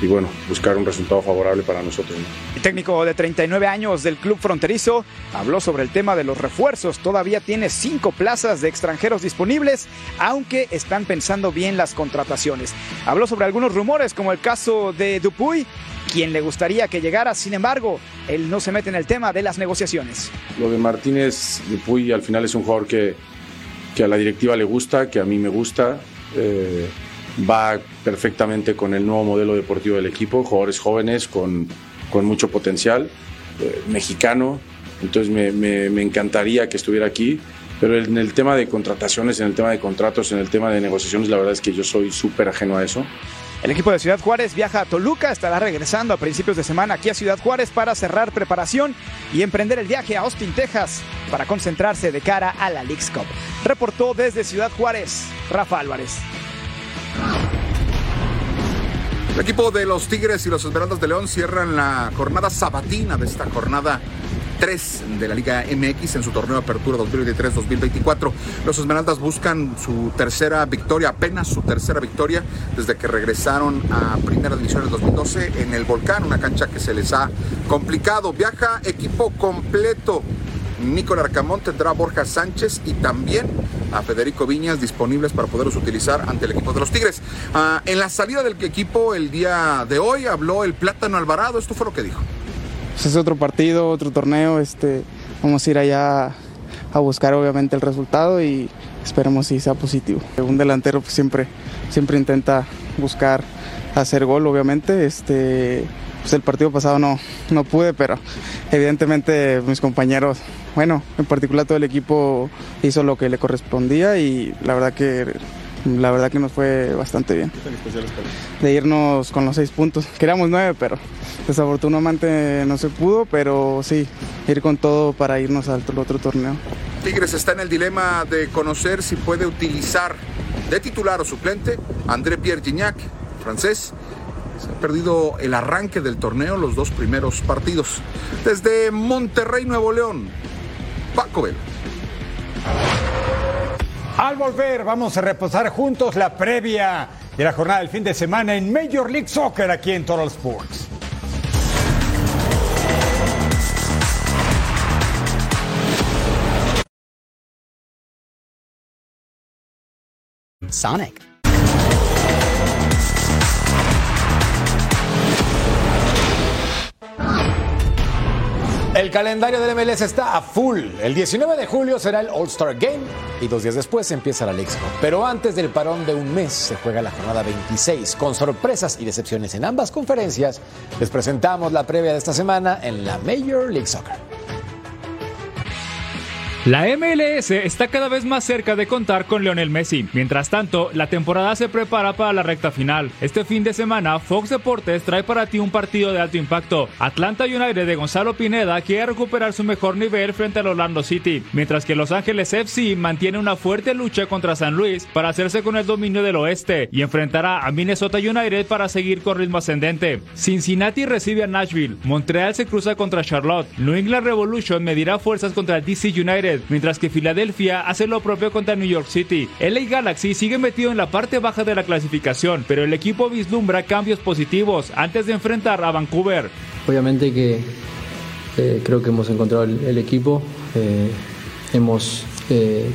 [0.00, 2.18] y bueno, buscar un resultado favorable para nosotros.
[2.56, 5.04] El técnico de 39 años del club fronterizo
[5.34, 6.98] habló sobre el tema de los refuerzos.
[6.98, 12.74] Todavía tiene cinco plazas de extranjeros disponibles, aunque están pensando bien las contrataciones.
[13.04, 15.66] Habló sobre algunos rumores, como el caso de Dupuy,
[16.12, 19.42] quien le gustaría que llegara, sin embargo, él no se mete en el tema de
[19.42, 20.30] las negociaciones.
[20.58, 23.14] Lo de Martínez Dupuy al final es un jugador que
[23.94, 26.00] que a la directiva le gusta, que a mí me gusta.
[26.36, 26.88] Eh,
[27.48, 31.66] va perfectamente con el nuevo modelo deportivo del equipo, jugadores jóvenes con,
[32.10, 33.08] con mucho potencial,
[33.60, 34.60] eh, mexicano,
[35.02, 37.40] entonces me, me, me, encantaría que estuviera aquí,
[37.80, 40.80] pero en el tema de contrataciones, en el tema de contratos, en el tema de
[40.80, 43.04] negociaciones, la verdad es que yo soy súper ajeno a eso.
[43.62, 47.10] El equipo de Ciudad Juárez viaja a Toluca, estará regresando a principios de semana aquí
[47.10, 48.92] a Ciudad Juárez para cerrar preparación
[49.32, 53.24] y emprender el viaje a Austin, Texas, para concentrarse de cara a la League's Cup.
[53.64, 56.16] Reportó desde Ciudad Juárez, Rafa Álvarez.
[59.32, 63.26] El equipo de los Tigres y los Esmeraldas de León cierran la jornada sabatina de
[63.26, 64.00] esta jornada
[64.62, 68.30] 3 de la Liga MX en su torneo de apertura 2023-2024.
[68.64, 72.44] Los Esmeraldas buscan su tercera victoria, apenas su tercera victoria
[72.76, 76.94] desde que regresaron a Primera División en 2012 en el Volcán, una cancha que se
[76.94, 77.28] les ha
[77.66, 78.32] complicado.
[78.32, 80.22] Viaja equipo completo.
[80.80, 83.48] Nico Arcamón tendrá a Borja Sánchez y también
[83.90, 87.20] a Federico Viñas disponibles para poderlos utilizar ante el equipo de los Tigres.
[87.52, 91.74] Ah, en la salida del equipo el día de hoy habló el Plátano Alvarado, esto
[91.74, 92.20] fue lo que dijo.
[92.92, 95.02] Pues es otro partido, otro torneo, este,
[95.42, 96.32] vamos a ir allá
[96.92, 98.68] a buscar obviamente el resultado y
[99.02, 100.20] esperemos si sea positivo.
[100.38, 101.46] Un delantero pues, siempre,
[101.90, 102.66] siempre intenta
[102.98, 103.42] buscar
[103.94, 105.06] hacer gol, obviamente.
[105.06, 105.84] Este,
[106.20, 107.18] pues el partido pasado no,
[107.50, 108.18] no pude, pero
[108.70, 110.38] evidentemente mis compañeros,
[110.74, 112.48] bueno, en particular todo el equipo
[112.82, 115.32] hizo lo que le correspondía y la verdad que
[115.84, 117.52] la verdad que nos fue bastante bien.
[118.60, 120.06] De irnos con los seis puntos.
[120.18, 120.98] Queríamos nueve, pero
[121.46, 124.06] desafortunadamente no se pudo, pero sí,
[124.46, 126.56] ir con todo para irnos al otro torneo.
[127.04, 130.14] Tigres está en el dilema de conocer si puede utilizar
[130.70, 132.96] de titular o suplente André Pierre Gignac,
[133.42, 133.92] francés.
[134.62, 138.00] Se ha perdido el arranque del torneo, los dos primeros partidos.
[138.44, 140.28] Desde Monterrey, Nuevo León,
[141.16, 141.58] Paco Velo.
[144.16, 148.54] Al volver, vamos a reposar juntos la previa de la jornada del fin de semana
[148.54, 150.88] en Major League Soccer aquí en Total Sports.
[160.68, 161.32] Sonic.
[168.94, 170.80] El calendario del MLS está a full.
[171.00, 173.00] El 19 de julio será el All-Star Game
[173.40, 174.70] y dos días después empieza la League.
[175.00, 178.16] Pero antes del parón de un mes se juega la jornada 26.
[178.16, 180.60] Con sorpresas y decepciones en ambas conferencias,
[181.00, 184.31] les presentamos la previa de esta semana en la Major League Soccer.
[186.64, 190.06] La MLS está cada vez más cerca de contar con Lionel Messi.
[190.12, 193.10] Mientras tanto, la temporada se prepara para la recta final.
[193.20, 196.88] Este fin de semana, Fox Deportes trae para ti un partido de alto impacto.
[197.00, 201.84] Atlanta United de Gonzalo Pineda quiere recuperar su mejor nivel frente al Orlando City, mientras
[201.84, 205.84] que Los Ángeles FC mantiene una fuerte lucha contra San Luis para hacerse con el
[205.84, 210.22] dominio del oeste y enfrentará a Minnesota United para seguir con ritmo ascendente.
[210.34, 215.80] Cincinnati recibe a Nashville, Montreal se cruza contra Charlotte, New England Revolution medirá fuerzas contra
[215.80, 219.48] DC United mientras que Filadelfia hace lo propio contra New York City.
[219.60, 223.82] LA Galaxy sigue metido en la parte baja de la clasificación, pero el equipo vislumbra
[223.84, 226.50] cambios positivos antes de enfrentar a Vancouver.
[226.86, 227.60] Obviamente que
[228.56, 230.42] eh, creo que hemos encontrado el, equipo,
[230.74, 231.10] eh,
[231.72, 232.90] hemos eh,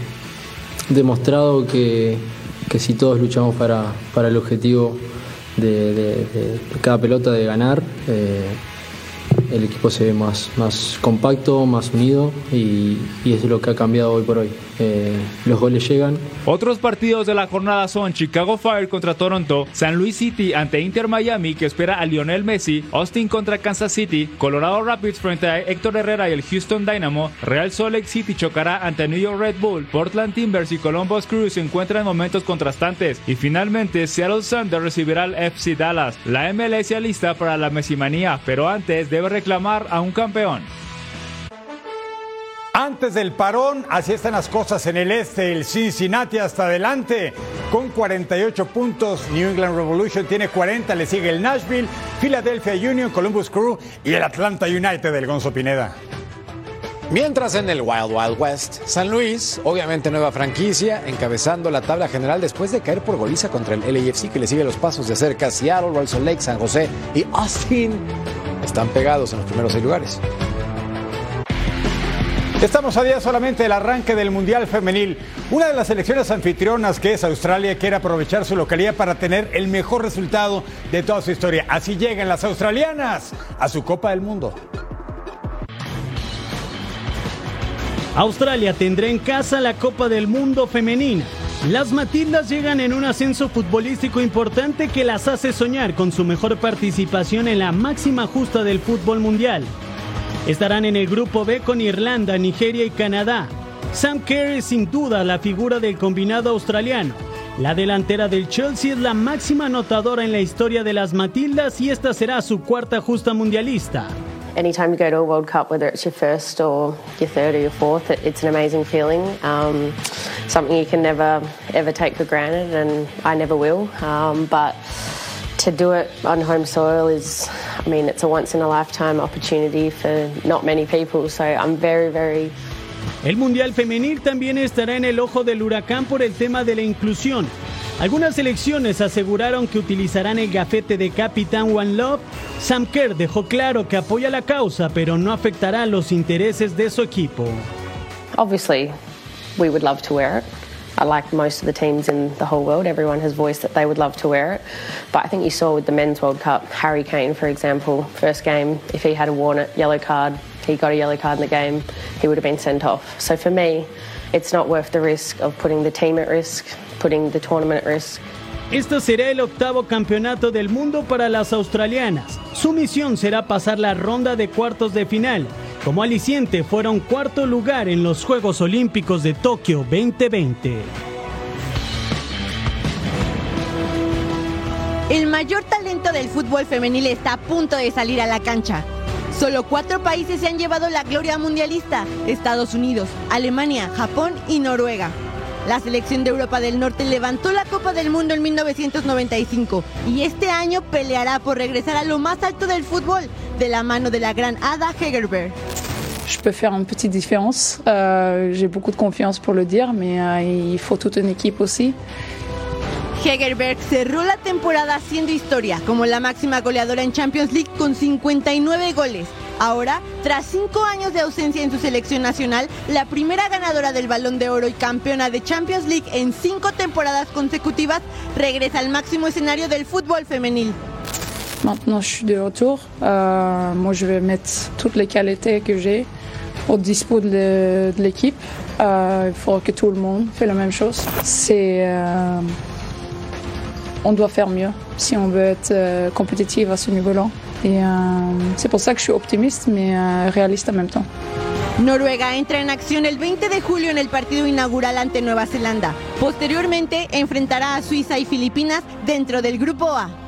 [0.90, 2.18] demostrado que,
[2.78, 3.94] si todos luchamos para,
[4.28, 4.98] el objetivo
[5.56, 7.82] de, cada pelota de ganar,
[9.52, 13.76] el equipo se ve más, más compacto, más unido y, y es lo que ha
[13.76, 14.50] cambiado hoy por hoy.
[14.80, 16.18] Eh, los goles llegan.
[16.46, 21.08] Otros partidos de la jornada son Chicago Fire contra Toronto, San Luis City ante Inter
[21.08, 25.98] Miami que espera a Lionel Messi, Austin contra Kansas City, Colorado Rapids frente a Héctor
[25.98, 29.86] Herrera y el Houston Dynamo, Real Salt Lake City chocará ante New York Red Bull,
[29.86, 35.24] Portland Timbers y Columbus Crew se encuentran en momentos contrastantes y finalmente Seattle Thunder recibirá
[35.24, 36.18] al FC Dallas.
[36.26, 40.62] La MLS lista para la Messimanía, pero antes debe reclamar a un campeón.
[42.80, 45.52] Antes del parón, así están las cosas en el este.
[45.52, 47.34] El Cincinnati hasta adelante
[47.72, 49.28] con 48 puntos.
[49.32, 50.94] New England Revolution tiene 40.
[50.94, 51.88] Le sigue el Nashville,
[52.22, 55.96] Philadelphia Union, Columbus Crew y el Atlanta United del Gonzo Pineda.
[57.10, 62.42] Mientras en el Wild Wild West, San Luis, obviamente nueva franquicia, encabezando la tabla general
[62.42, 65.50] después de caer por goliza contra el LAFC que le sigue los pasos de cerca.
[65.50, 67.98] Seattle, Royal Lake, San José y Austin
[68.64, 70.20] están pegados en los primeros seis lugares.
[72.62, 75.20] Estamos a día solamente del arranque del Mundial Femenil.
[75.52, 79.68] Una de las selecciones anfitrionas que es Australia quiere aprovechar su localidad para tener el
[79.68, 81.66] mejor resultado de toda su historia.
[81.70, 84.56] Así llegan las australianas a su Copa del Mundo.
[88.16, 91.26] Australia tendrá en casa la Copa del Mundo Femenina.
[91.70, 96.58] Las Matildas llegan en un ascenso futbolístico importante que las hace soñar con su mejor
[96.58, 99.64] participación en la máxima justa del fútbol mundial.
[100.48, 103.50] Estarán en el grupo B con Irlanda, Nigeria y Canadá.
[103.92, 107.14] Sam Kerr es sin duda la figura del combinado australiano.
[107.60, 111.90] La delantera del Chelsea es la máxima anotadora en la historia de las Matildas y
[111.90, 114.08] esta será su cuarta justa mundialista.
[114.56, 117.60] Anytime you go to a World Cup, whether it's your first or your third or
[117.60, 119.22] your fourth, it's an amazing feeling.
[119.44, 119.94] Um,
[120.48, 121.42] something you can never
[121.74, 123.90] ever take for granted, and I never will.
[124.02, 124.76] Um, but
[125.68, 127.50] to do it on home soil is,
[127.86, 131.28] I mean, it's a once in a lifetime opportunity for not many people.
[131.28, 132.52] So I'm very, very.
[133.26, 136.84] El Mundial Femenil también estará en el ojo del huracán por el tema de la
[136.84, 137.46] inclusión.
[138.00, 142.22] Algunas selecciones aseguraron que utilizarán el gafete de Capitán One Love.
[142.62, 147.02] Sam Kerr dejó claro que apoya la causa, pero no afectará los intereses de su
[147.02, 147.46] equipo.
[148.38, 148.92] Obviously,
[149.58, 150.67] we would love to wear it.
[151.00, 152.88] I like most of the teams in the whole world.
[152.88, 154.62] Everyone has voiced that they would love to wear it.
[155.12, 158.44] But I think you saw with the Men's World Cup, Harry Kane, for example, first
[158.44, 161.48] game, if he had worn it, yellow card, he got a yellow card in the
[161.48, 161.84] game,
[162.20, 163.20] he would have been sent off.
[163.22, 163.86] So for me,
[164.34, 166.66] it's not worth the risk of putting the team at risk,
[167.00, 168.20] putting the tournament at risk.
[168.72, 172.38] Este será el octavo campeonato del mundo para las australianas.
[172.54, 175.48] Su misión será pasar la ronda de cuartos de final.
[175.84, 180.82] Como aliciente fueron cuarto lugar en los Juegos Olímpicos de Tokio 2020.
[185.10, 188.84] El mayor talento del fútbol femenil está a punto de salir a la cancha.
[189.40, 195.12] Solo cuatro países se han llevado la gloria mundialista, Estados Unidos, Alemania, Japón y Noruega.
[195.68, 200.50] La selección de Europa del Norte levantó la Copa del Mundo en 1995 y este
[200.50, 204.34] año peleará por regresar a lo más alto del fútbol de la mano de la
[204.34, 205.52] gran Ada Hegerberg.
[206.28, 207.80] Je peux faire une petite différence.
[207.88, 210.42] Euh, J'ai beaucoup de confiance pour le dire, mais euh,
[210.74, 211.94] il faut toute une équipe aussi.
[213.26, 218.94] Hegerberg cerró la temporada haciendo historia como la máxima goleadora en Champions League con 59
[218.94, 219.28] goles.
[219.60, 224.38] Ahora, tras cinco años de ausencia en su selección nacional, la primera ganadora del Balón
[224.38, 228.02] de Oro y campeona de Champions League en cinco temporadas consecutivas,
[228.36, 230.74] regresa al máximo escenario del fútbol femenil.
[231.64, 232.80] Maintenant, je suis de retour.
[233.02, 236.06] Euh, moi, je vais mettre toutes les qualités que j'ai
[236.70, 238.36] au dispo de, l'équipe.
[238.80, 241.04] Euh, il faut que tout le monde fait la même chose.
[241.24, 242.40] C'est, euh,
[244.04, 247.28] on doit faire mieux si on veut être compétitif à ce niveau-là.
[247.66, 247.80] Et
[248.56, 251.04] c'est pour ça que je suis optimiste, mais réaliste en même temps.
[251.80, 255.94] Noruega entra en acción el 20 de julio en el partido inaugural ante Nueva Zelanda.
[256.20, 260.27] Posteriormente enfrentará a Suiza y Filipinas dentro del Grupo A.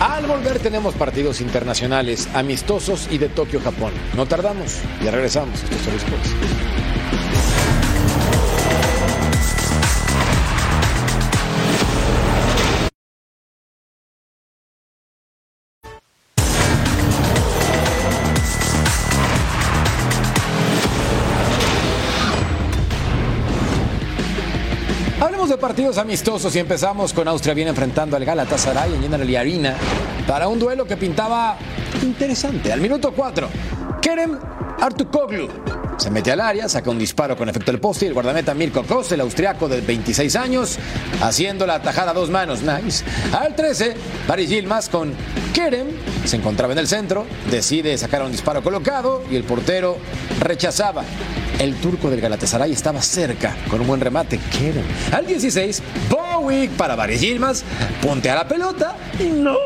[0.00, 3.92] Al volver tenemos partidos internacionales, amistosos y de Tokio, Japón.
[4.14, 5.62] No tardamos, ya regresamos.
[5.62, 7.65] Esto es Solo
[25.94, 29.76] amistosos y empezamos con Austria bien enfrentando al Galatasaray en General Arena
[30.26, 31.56] para un duelo que pintaba
[32.02, 32.72] interesante.
[32.72, 33.48] Al minuto 4,
[34.02, 34.36] Kerem
[34.80, 35.48] Artukoglu
[35.96, 38.82] se mete al área, saca un disparo con efecto del poste y el guardameta Mirko
[38.82, 40.78] Kos, el austriaco de 26 años,
[41.22, 42.60] haciendo la tajada a dos manos.
[42.62, 43.04] Nice.
[43.32, 43.94] Al 13,
[44.28, 45.14] Barry Gilmas con
[45.54, 45.88] Kerem,
[46.24, 49.96] se encontraba en el centro, decide sacar un disparo colocado y el portero
[50.40, 51.02] rechazaba.
[51.58, 54.38] El turco del Galatasaray estaba cerca con un buen remate.
[54.58, 54.84] Kerem.
[55.12, 57.64] Al 16, Bowick para Barry Gilmas,
[58.02, 59.56] puntea la pelota y no.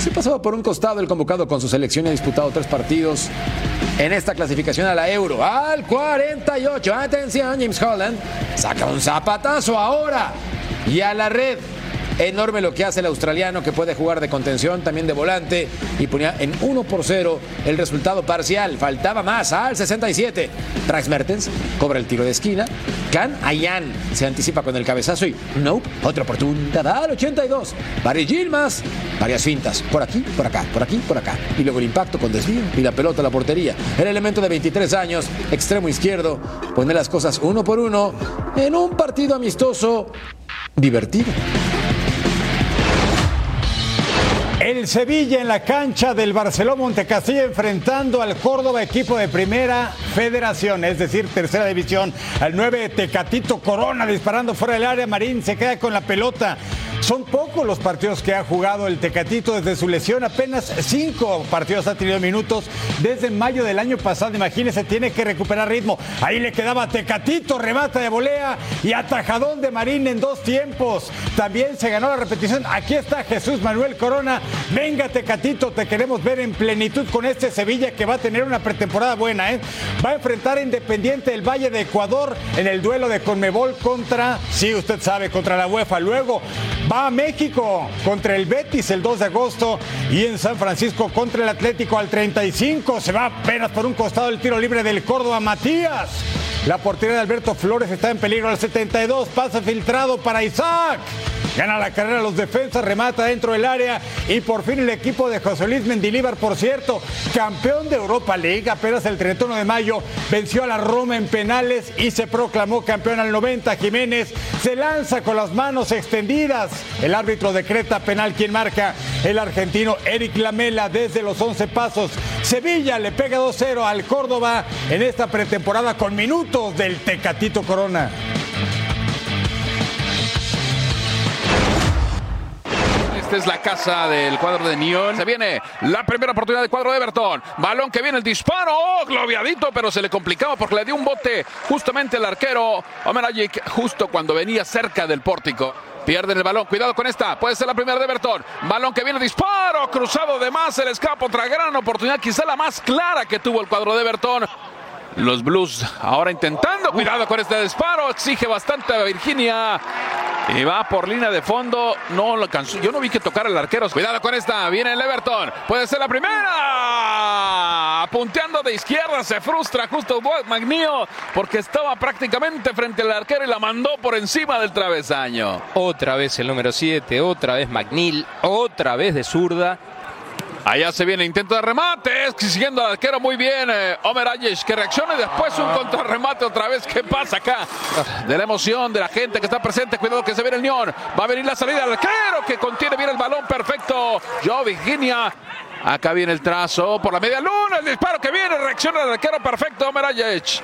[0.00, 3.28] Se pasaba por un costado el convocado con su selección y ha disputado tres partidos
[3.98, 5.44] en esta clasificación a la Euro.
[5.44, 8.18] Al 48, atención, James Holland
[8.56, 10.32] saca un zapatazo ahora
[10.86, 11.58] y a la red.
[12.20, 15.66] Enorme lo que hace el australiano que puede jugar de contención, también de volante
[15.98, 18.76] y ponía en 1 por 0 el resultado parcial.
[18.76, 20.50] Faltaba más al 67.
[20.86, 22.66] Trax Mertens cobra el tiro de esquina.
[23.10, 27.74] Can Ayan se anticipa con el cabezazo y nope, otra oportunidad al 82.
[28.04, 28.82] Barry Gilmas,
[29.18, 31.38] varias fintas, por aquí, por acá, por aquí, por acá.
[31.58, 33.74] Y luego el impacto con desvío y la pelota a la portería.
[33.96, 36.38] El elemento de 23 años, extremo izquierdo,
[36.74, 38.12] pone las cosas uno por uno
[38.56, 40.12] en un partido amistoso
[40.76, 41.32] divertido.
[44.60, 50.84] El Sevilla en la cancha del Barcelona Montecastilla enfrentando al Córdoba equipo de primera federación,
[50.84, 52.12] es decir, tercera división.
[52.40, 56.58] Al 9 Tecatito Corona disparando fuera del área, Marín se queda con la pelota.
[57.00, 61.86] Son pocos los partidos que ha jugado el Tecatito desde su lesión, apenas cinco partidos
[61.86, 62.66] ha tenido minutos
[63.00, 64.36] desde mayo del año pasado.
[64.36, 65.98] Imagínense, tiene que recuperar ritmo.
[66.20, 71.10] Ahí le quedaba Tecatito, remata de volea y atajadón de Marín en dos tiempos.
[71.36, 72.64] También se ganó la repetición.
[72.68, 74.42] Aquí está Jesús Manuel Corona.
[74.72, 78.60] Venga, Tecatito, te queremos ver en plenitud con este Sevilla que va a tener una
[78.60, 79.52] pretemporada buena.
[79.52, 79.60] ¿eh?
[80.04, 84.38] Va a enfrentar a Independiente del Valle de Ecuador en el duelo de Conmebol contra,
[84.52, 85.98] sí, usted sabe, contra la UEFA.
[85.98, 86.40] Luego
[86.90, 89.78] va a México contra el Betis el 2 de agosto
[90.10, 93.00] y en San Francisco contra el Atlético al 35.
[93.00, 96.10] Se va apenas por un costado el tiro libre del Córdoba Matías.
[96.66, 99.28] La portería de Alberto Flores está en peligro al 72.
[99.28, 101.00] Pasa filtrado para Isaac.
[101.56, 105.40] Gana la carrera los defensas, remata dentro del área y por fin el equipo de
[105.40, 107.02] José Luis Mendilíbar, por cierto,
[107.34, 111.92] campeón de Europa League, apenas el 31 de mayo, venció a la Roma en penales
[111.98, 113.76] y se proclamó campeón al 90.
[113.76, 114.32] Jiménez
[114.62, 116.70] se lanza con las manos extendidas.
[117.02, 118.94] El árbitro decreta penal quien marca
[119.24, 122.10] el argentino Eric Lamela desde los 11 pasos.
[122.42, 128.10] Sevilla le pega 2-0 al Córdoba en esta pretemporada con minutos del Tecatito Corona.
[133.30, 135.16] Esta es la casa del cuadro de Nyon.
[135.16, 137.40] Se viene la primera oportunidad del cuadro de Everton.
[137.58, 138.72] Balón que viene el disparo.
[138.76, 143.26] Oh, globiadito, pero se le complicaba porque le dio un bote justamente el arquero Omer
[143.26, 145.72] Ajic, justo cuando venía cerca del pórtico.
[146.04, 148.44] Pierden el balón, cuidado con esta, puede ser la primera de Everton.
[148.62, 152.80] Balón que viene, disparo, cruzado de más, el escapa, otra gran oportunidad, quizá la más
[152.80, 154.44] clara que tuvo el cuadro de Everton.
[155.16, 159.80] Los Blues ahora intentando, cuidado con este disparo, exige bastante a Virginia.
[160.56, 161.94] Y va por línea de fondo.
[162.10, 162.80] No lo alcanzó.
[162.80, 163.88] Yo no vi que tocar el arquero.
[163.88, 164.68] Cuidado con esta.
[164.68, 165.52] Viene el Everton.
[165.68, 168.08] Puede ser la primera.
[168.10, 169.22] Punteando de izquierda.
[169.22, 174.58] Se frustra justo Magnío porque estaba prácticamente frente al arquero y la mandó por encima
[174.58, 175.62] del travesaño.
[175.74, 177.20] Otra vez el número 7.
[177.20, 178.26] Otra vez McNeil.
[178.42, 179.78] Otra vez de zurda.
[180.64, 184.76] Allá se viene intento de remate, siguiendo al arquero muy bien, eh, Omer Ayesh, que
[184.76, 186.86] reacciona y después un contrarremate otra vez.
[186.86, 187.66] ¿Qué pasa acá?
[188.26, 190.94] De la emoción de la gente que está presente, cuidado que se viene el León.
[191.18, 194.20] Va a venir la salida del arquero que contiene bien el balón, perfecto.
[194.44, 195.32] Joe Virginia.
[195.82, 199.42] Acá viene el trazo por la media luna, el disparo que viene, reacciona el arquero
[199.42, 200.60] perfecto, Omer Ayesh.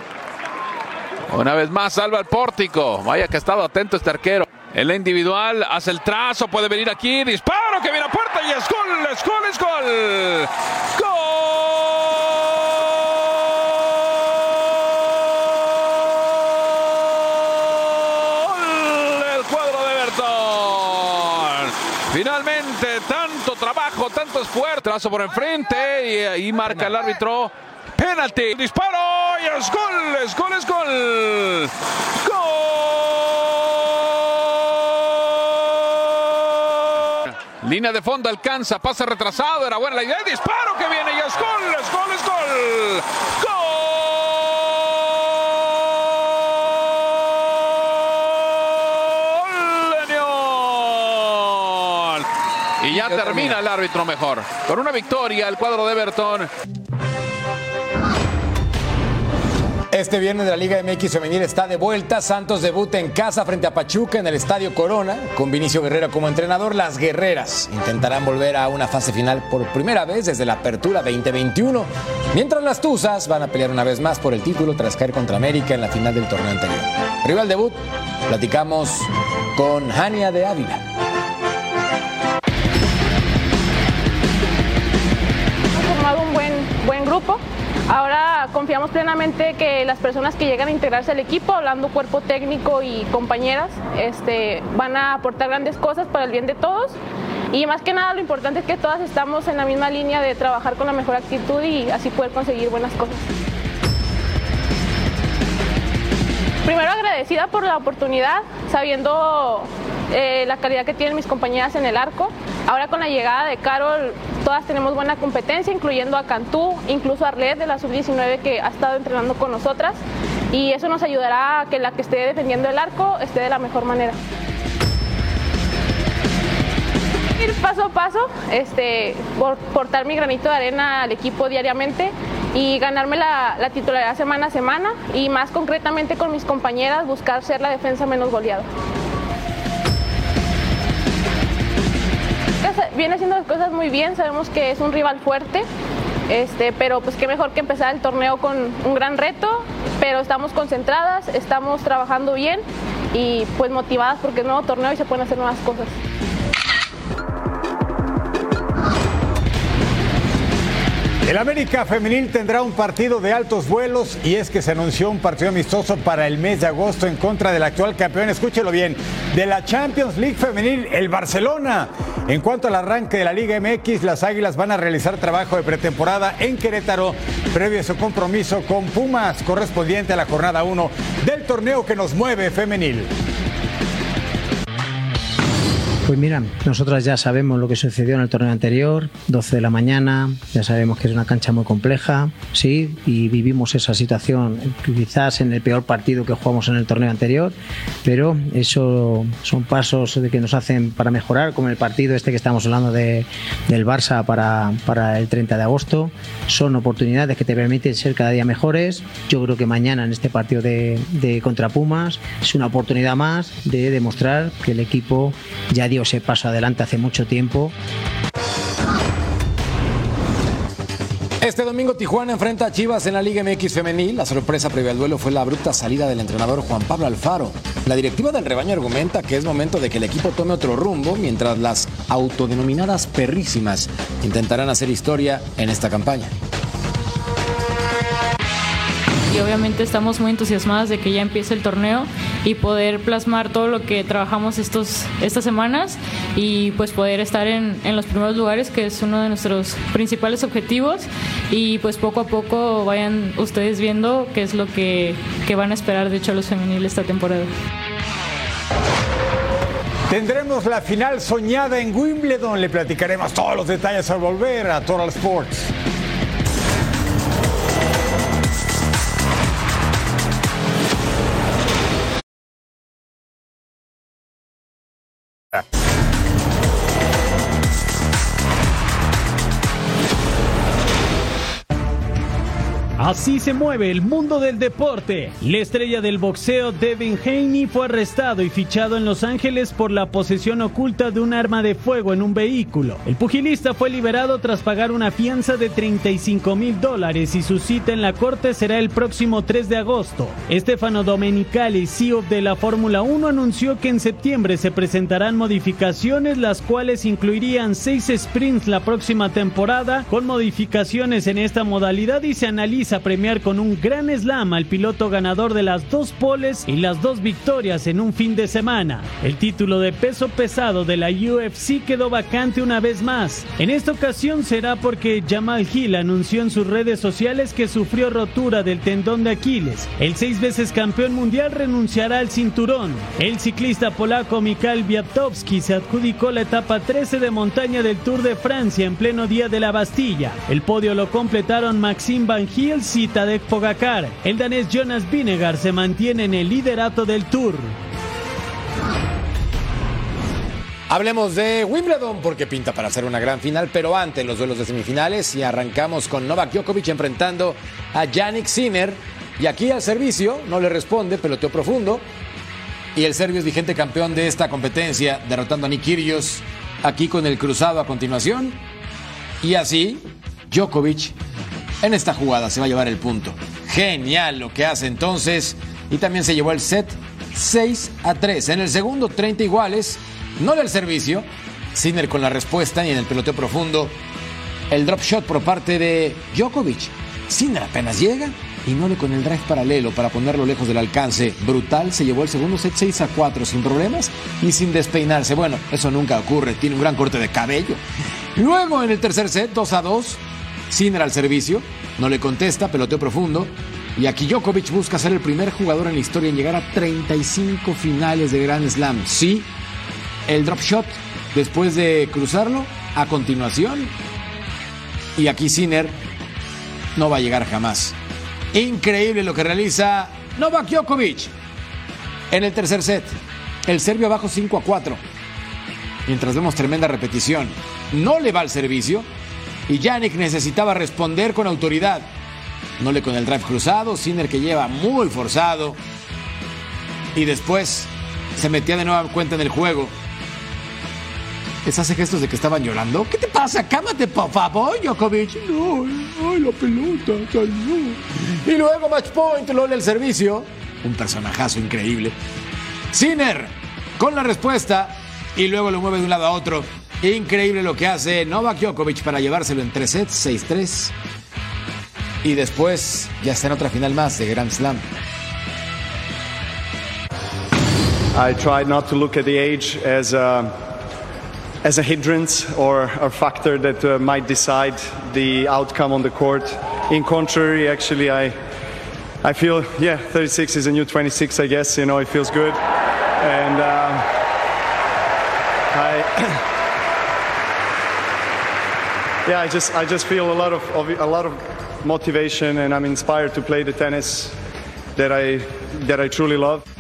[1.33, 3.03] Una vez más salva el pórtico.
[3.03, 4.47] Vaya que ha estado atento este arquero.
[4.77, 8.51] En la individual hace el trazo, puede venir aquí, disparo que viene a puerta y
[8.51, 10.47] es gol, es gol, es gol.
[11.01, 11.17] ¡Gol!
[19.35, 21.73] El cuadro de Bertón.
[22.13, 24.83] Finalmente, tanto trabajo, tanto esfuerzo.
[24.83, 27.51] Trazo por enfrente y ahí marca el árbitro.
[27.97, 31.71] Penalti, disparo y es gol, es gol, es gol.
[37.67, 41.35] Línea de fondo alcanza, pase retrasado, era buena la idea, disparo que viene y es
[41.35, 43.03] gol, es gol, es gol.
[43.43, 43.57] ¡Gol!
[52.89, 54.41] Y ya termina el árbitro mejor.
[54.69, 56.49] Con una victoria el cuadro de Everton.
[59.97, 62.21] Este viernes la Liga MX Femenil está de vuelta.
[62.21, 65.17] Santos debuta en casa frente a Pachuca en el Estadio Corona.
[65.35, 70.05] Con Vinicio Guerrero como entrenador, las guerreras intentarán volver a una fase final por primera
[70.05, 71.83] vez desde la apertura 2021.
[72.35, 75.39] Mientras las Tuzas van a pelear una vez más por el título tras caer contra
[75.39, 76.79] América en la final del torneo anterior.
[77.25, 77.73] Rival debut,
[78.29, 78.91] platicamos
[79.57, 80.79] con Jania de Ávila.
[85.89, 86.53] Formado un buen,
[86.85, 87.39] buen grupo.
[87.89, 88.26] Ahora
[88.57, 93.03] confiamos plenamente que las personas que llegan a integrarse al equipo, hablando cuerpo técnico y
[93.13, 96.91] compañeras, este, van a aportar grandes cosas para el bien de todos.
[97.53, 100.35] Y más que nada lo importante es que todas estamos en la misma línea de
[100.35, 103.15] trabajar con la mejor actitud y así poder conseguir buenas cosas.
[106.65, 108.41] Primero agradecida por la oportunidad,
[108.71, 109.65] sabiendo
[110.13, 112.29] eh, la calidad que tienen mis compañeras en el arco.
[112.67, 114.13] Ahora con la llegada de Carol,
[114.45, 118.69] todas tenemos buena competencia, incluyendo a Cantú, incluso a Arlet de la sub-19 que ha
[118.69, 119.95] estado entrenando con nosotras.
[120.53, 123.59] Y eso nos ayudará a que la que esté defendiendo el arco esté de la
[123.59, 124.13] mejor manera.
[127.43, 128.19] Ir paso a paso,
[128.51, 132.11] este, por portar mi granito de arena al equipo diariamente
[132.55, 137.43] y ganarme la, la titularidad semana a semana y más concretamente con mis compañeras buscar
[137.43, 138.63] ser la defensa menos goleada.
[142.97, 145.65] Viene haciendo las cosas muy bien, sabemos que es un rival fuerte,
[146.31, 149.49] este, pero pues qué mejor que empezar el torneo con un gran reto,
[150.01, 152.59] pero estamos concentradas, estamos trabajando bien
[153.13, 155.87] y pues motivadas porque es nuevo torneo y se pueden hacer nuevas cosas.
[161.27, 165.19] El América Femenil tendrá un partido de altos vuelos y es que se anunció un
[165.19, 168.95] partido amistoso para el mes de agosto en contra del actual campeón, escúchelo bien,
[169.35, 171.89] de la Champions League Femenil, el Barcelona.
[172.29, 175.65] En cuanto al arranque de la Liga MX, las Águilas van a realizar trabajo de
[175.65, 177.13] pretemporada en Querétaro
[177.53, 180.91] previo a su compromiso con Pumas correspondiente a la jornada 1
[181.25, 183.05] del torneo que nos mueve femenil.
[186.07, 189.71] Pues mira, nosotras ya sabemos lo que sucedió en el torneo anterior, 12 de la
[189.71, 195.41] mañana, ya sabemos que es una cancha muy compleja, sí, y vivimos esa situación quizás
[195.41, 197.53] en el peor partido que jugamos en el torneo anterior,
[198.05, 202.65] pero eso son pasos que nos hacen para mejorar, como el partido este que estamos
[202.67, 203.27] hablando de,
[203.67, 206.13] del Barça para, para el 30 de agosto,
[206.47, 209.03] son oportunidades que te permiten ser cada día mejores.
[209.29, 213.53] Yo creo que mañana en este partido de, de contra Pumas es una oportunidad más
[213.65, 215.33] de demostrar que el equipo
[215.73, 217.73] ya dio ese paso adelante hace mucho tiempo.
[221.41, 224.17] Este domingo Tijuana enfrenta a Chivas en la Liga MX femenil.
[224.17, 227.53] La sorpresa previa al duelo fue la abrupta salida del entrenador Juan Pablo Alfaro.
[227.87, 231.15] La directiva del rebaño argumenta que es momento de que el equipo tome otro rumbo
[231.15, 233.89] mientras las autodenominadas perrísimas
[234.25, 236.29] intentarán hacer historia en esta campaña.
[239.37, 242.05] y obviamente estamos muy entusiasmadas de que ya empiece el torneo
[242.47, 245.99] y poder plasmar todo lo que trabajamos estos, estas semanas
[246.37, 250.45] y pues poder estar en, en los primeros lugares que es uno de nuestros principales
[250.45, 251.03] objetivos
[251.51, 255.15] y pues poco a poco vayan ustedes viendo qué es lo que,
[255.49, 257.43] que van a esperar de hecho los femeniles esta temporada.
[260.09, 262.61] Tendremos la final soñada en Wimbledon.
[262.61, 265.65] Le platicaremos todos los detalles al volver a Total Sports.
[275.63, 275.86] пока.
[283.07, 285.31] Así se mueve el mundo del deporte.
[285.41, 290.07] La estrella del boxeo Devin Haney fue arrestado y fichado en Los Ángeles por la
[290.07, 292.99] posesión oculta de un arma de fuego en un vehículo.
[293.07, 297.93] El pugilista fue liberado tras pagar una fianza de 35 mil dólares y su cita
[297.93, 300.29] en la corte será el próximo 3 de agosto.
[300.49, 306.61] Estefano Domenicali, CEO de la Fórmula 1, anunció que en septiembre se presentarán modificaciones las
[306.61, 312.96] cuales incluirían seis sprints la próxima temporada con modificaciones en esta modalidad y se analiza
[312.97, 317.01] a premiar con un gran slam al piloto ganador de las dos poles y las
[317.01, 319.03] dos victorias en un fin de semana.
[319.23, 323.47] El título de peso pesado de la UFC quedó vacante una vez más.
[323.59, 328.63] En esta ocasión será porque Jamal Hill anunció en sus redes sociales que sufrió rotura
[328.63, 329.89] del tendón de Aquiles.
[330.01, 332.93] El seis veces campeón mundial renunciará al cinturón.
[333.19, 338.37] El ciclista polaco Mikhail Biatowski se adjudicó la etapa 13 de montaña del Tour de
[338.37, 340.33] Francia en pleno día de la Bastilla.
[340.49, 344.09] El podio lo completaron Maxime Van Giel y Tadej Pogacar.
[344.23, 347.55] El danés Jonas Vinegar se mantiene en el liderato del Tour.
[350.89, 354.67] Hablemos de Wimbledon porque pinta para ser una gran final, pero antes los duelos de
[354.67, 357.57] semifinales y arrancamos con Novak Djokovic enfrentando
[357.93, 358.93] a Yannick Sinner
[359.41, 361.99] y aquí al servicio no le responde, peloteo profundo
[362.95, 366.41] y el serbio es vigente campeón de esta competencia derrotando a Nick Kyrgios
[366.85, 368.53] aquí con el cruzado a continuación
[369.43, 369.99] y así
[370.51, 371.13] Djokovic
[371.83, 373.33] en esta jugada se va a llevar el punto.
[373.69, 375.57] Genial lo que hace entonces
[375.91, 376.89] y también se llevó el set
[377.35, 378.49] 6 a 3.
[378.51, 379.99] En el segundo 30 iguales
[380.41, 381.23] no del servicio.
[381.75, 383.89] Sinner con la respuesta y en el peloteo profundo
[384.71, 386.79] el drop shot por parte de Djokovic.
[387.29, 388.31] Sinner apenas llega
[388.67, 391.35] y no le con el drive paralelo para ponerlo lejos del alcance.
[391.47, 394.11] Brutal, se llevó el segundo set 6 a 4 sin problemas
[394.43, 395.35] y sin despeinarse.
[395.35, 397.75] Bueno, eso nunca ocurre, tiene un gran corte de cabello.
[398.37, 400.17] Luego en el tercer set 2 a 2,
[400.69, 401.63] Sinner al servicio,
[401.99, 403.47] no le contesta, peloteo profundo.
[403.99, 407.73] Y aquí Djokovic busca ser el primer jugador en la historia en llegar a 35
[407.75, 409.03] finales de Grand Slam.
[409.07, 409.43] Sí,
[410.29, 410.87] el drop shot
[411.35, 412.65] después de cruzarlo
[412.95, 413.89] a continuación.
[415.17, 415.89] Y aquí Sinner
[416.97, 417.95] no va a llegar jamás.
[418.53, 420.09] Increíble lo que realiza
[420.39, 421.29] Novak Djokovic
[422.31, 423.05] en el tercer set.
[423.67, 424.97] El serbio abajo 5 a 4.
[426.07, 427.49] Mientras vemos tremenda repetición.
[427.93, 429.03] No le va al servicio.
[429.69, 432.01] Y Yannick necesitaba responder con autoridad.
[432.81, 433.97] No le con el drive cruzado.
[433.97, 435.75] Sinner que lleva muy forzado.
[437.15, 437.87] Y después
[438.37, 439.89] se metía de nueva cuenta en el juego.
[441.65, 443.05] Les hace gestos de que estaban llorando.
[443.11, 443.67] ¿Qué te pasa?
[443.67, 445.49] Cámate, por favor, Djokovic.
[445.49, 445.85] No,
[446.31, 448.53] ay, la pelota, no.
[448.53, 450.45] Y luego match point, LOL el servicio.
[450.85, 452.13] Un personajazo increíble.
[452.93, 453.49] Sinner
[453.99, 454.97] con la respuesta
[455.37, 456.63] y luego lo mueve de un lado a otro.
[457.03, 460.91] Increíble lo que hace Novak Djokovic para llevárselo en tres sets, 6-3.
[462.25, 464.79] Y después ya está en otra final más de Grand Slam.
[468.19, 470.51] I tried not to look at the age as a,
[471.65, 474.75] as a hindrance or a factor that uh, might decide
[475.13, 476.45] the outcome on the court.
[476.91, 478.33] In contrary, actually, I
[479.23, 481.41] I feel yeah, 36 is a new 26.
[481.41, 483.93] I guess you know it feels good, and um,
[485.75, 486.53] I.
[489.29, 491.35] yeah, I just I just feel a lot of, of a lot of
[491.85, 494.35] motivation, and I'm inspired to play the tennis
[494.95, 495.39] that I
[495.87, 496.76] that I truly love.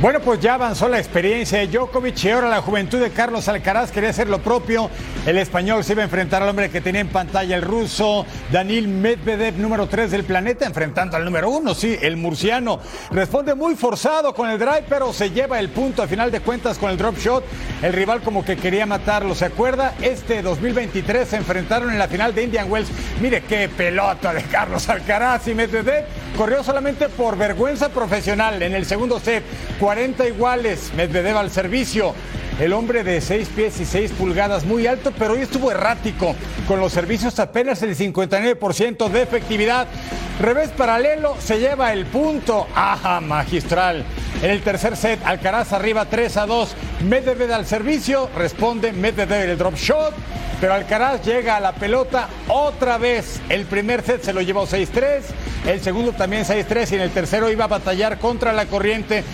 [0.00, 3.90] Bueno, pues ya avanzó la experiencia de Djokovic y ahora la juventud de Carlos Alcaraz
[3.90, 4.88] quería hacer lo propio.
[5.26, 8.86] El español se iba a enfrentar al hombre que tenía en pantalla el ruso, Daniel
[8.86, 12.78] Medvedev, número 3 del planeta, enfrentando al número 1, sí, el murciano.
[13.10, 16.78] Responde muy forzado con el drive, pero se lleva el punto a final de cuentas
[16.78, 17.44] con el drop shot.
[17.82, 19.94] El rival como que quería matarlo, ¿se acuerda?
[20.00, 22.88] Este 2023 se enfrentaron en la final de Indian Wells.
[23.20, 26.04] Mire qué pelota de Carlos Alcaraz y Medvedev.
[26.36, 29.42] Corrió solamente por vergüenza profesional en el segundo set.
[29.88, 32.14] 40 iguales, Medvedev al servicio.
[32.60, 36.34] El hombre de 6 pies y 6 pulgadas, muy alto, pero hoy estuvo errático.
[36.66, 39.86] Con los servicios apenas el 59% de efectividad.
[40.42, 42.66] Revés paralelo, se lleva el punto.
[42.74, 44.04] ¡Ajá, magistral!
[44.42, 46.74] En el tercer set, Alcaraz arriba 3 a 2.
[47.08, 50.12] Medvedev al servicio, responde Medvedev el drop shot.
[50.60, 53.40] Pero Alcaraz llega a la pelota otra vez.
[53.48, 55.22] El primer set se lo llevó 6-3,
[55.66, 59.24] el segundo también 6-3 y en el tercero iba a batallar contra la corriente.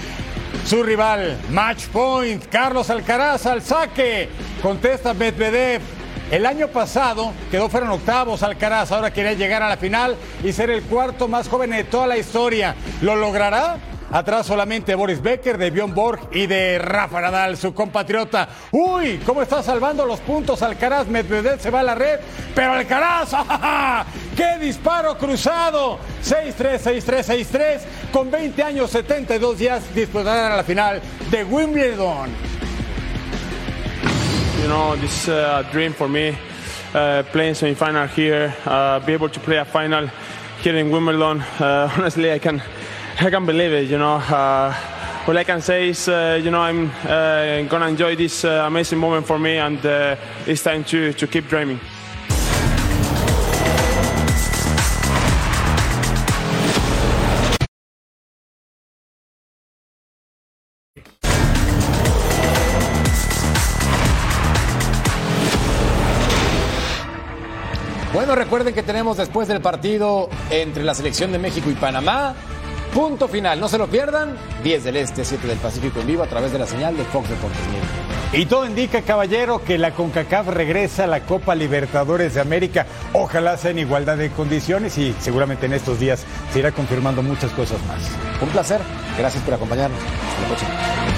[0.67, 4.29] Su rival, match point, Carlos Alcaraz al saque.
[4.63, 5.83] Contesta Medvedev.
[6.31, 10.53] El año pasado quedó fuera en octavos Alcaraz, ahora quiere llegar a la final y
[10.53, 12.75] ser el cuarto más joven de toda la historia.
[13.03, 13.77] ¿Lo logrará?
[14.15, 18.49] Atrás solamente Boris Becker, de Bjorn Borg y de Rafa Nadal, su compatriota.
[18.71, 21.09] Uy, ¿cómo está salvando los puntos Alcaraz?
[21.09, 22.21] Medvedev se va a la red,
[22.55, 24.07] pero Alcaraz, ¡ah,
[24.37, 25.99] ¡qué disparo cruzado!
[26.23, 27.81] 6-3, 6-3, 6-3,
[28.13, 31.03] con 20 años, 72 días, disputarán a la final
[31.33, 32.31] de Wimbledon.
[34.63, 36.37] You know, this is a dream for me,
[36.95, 40.09] uh, playing semi-final here, uh, be able to play a final
[40.63, 41.41] here in Wimbledon.
[41.59, 42.63] Uh, honestly, I can,
[43.21, 43.89] I can't believe it.
[43.89, 44.75] You know, uh,
[45.27, 48.99] all I can say is, uh, you know, I'm uh, gonna enjoy this uh, amazing
[48.99, 51.81] moment for me, and uh, it's time to keep dreaming.
[68.13, 72.35] Bueno, recuerden que tenemos después del partido entre la selección de México y Panamá.
[72.95, 74.37] Punto final, no se lo pierdan.
[74.63, 77.29] 10 del Este, 7 del Pacífico en vivo a través de la señal de Fox
[77.29, 77.61] Deportes.
[78.33, 82.87] Y todo indica, caballero, que la CONCACAF regresa a la Copa Libertadores de América.
[83.13, 87.51] Ojalá sea en igualdad de condiciones y seguramente en estos días se irá confirmando muchas
[87.53, 88.01] cosas más.
[88.41, 88.81] Un placer.
[89.19, 89.99] Gracias por acompañarnos.
[90.01, 91.14] Hasta la próxima.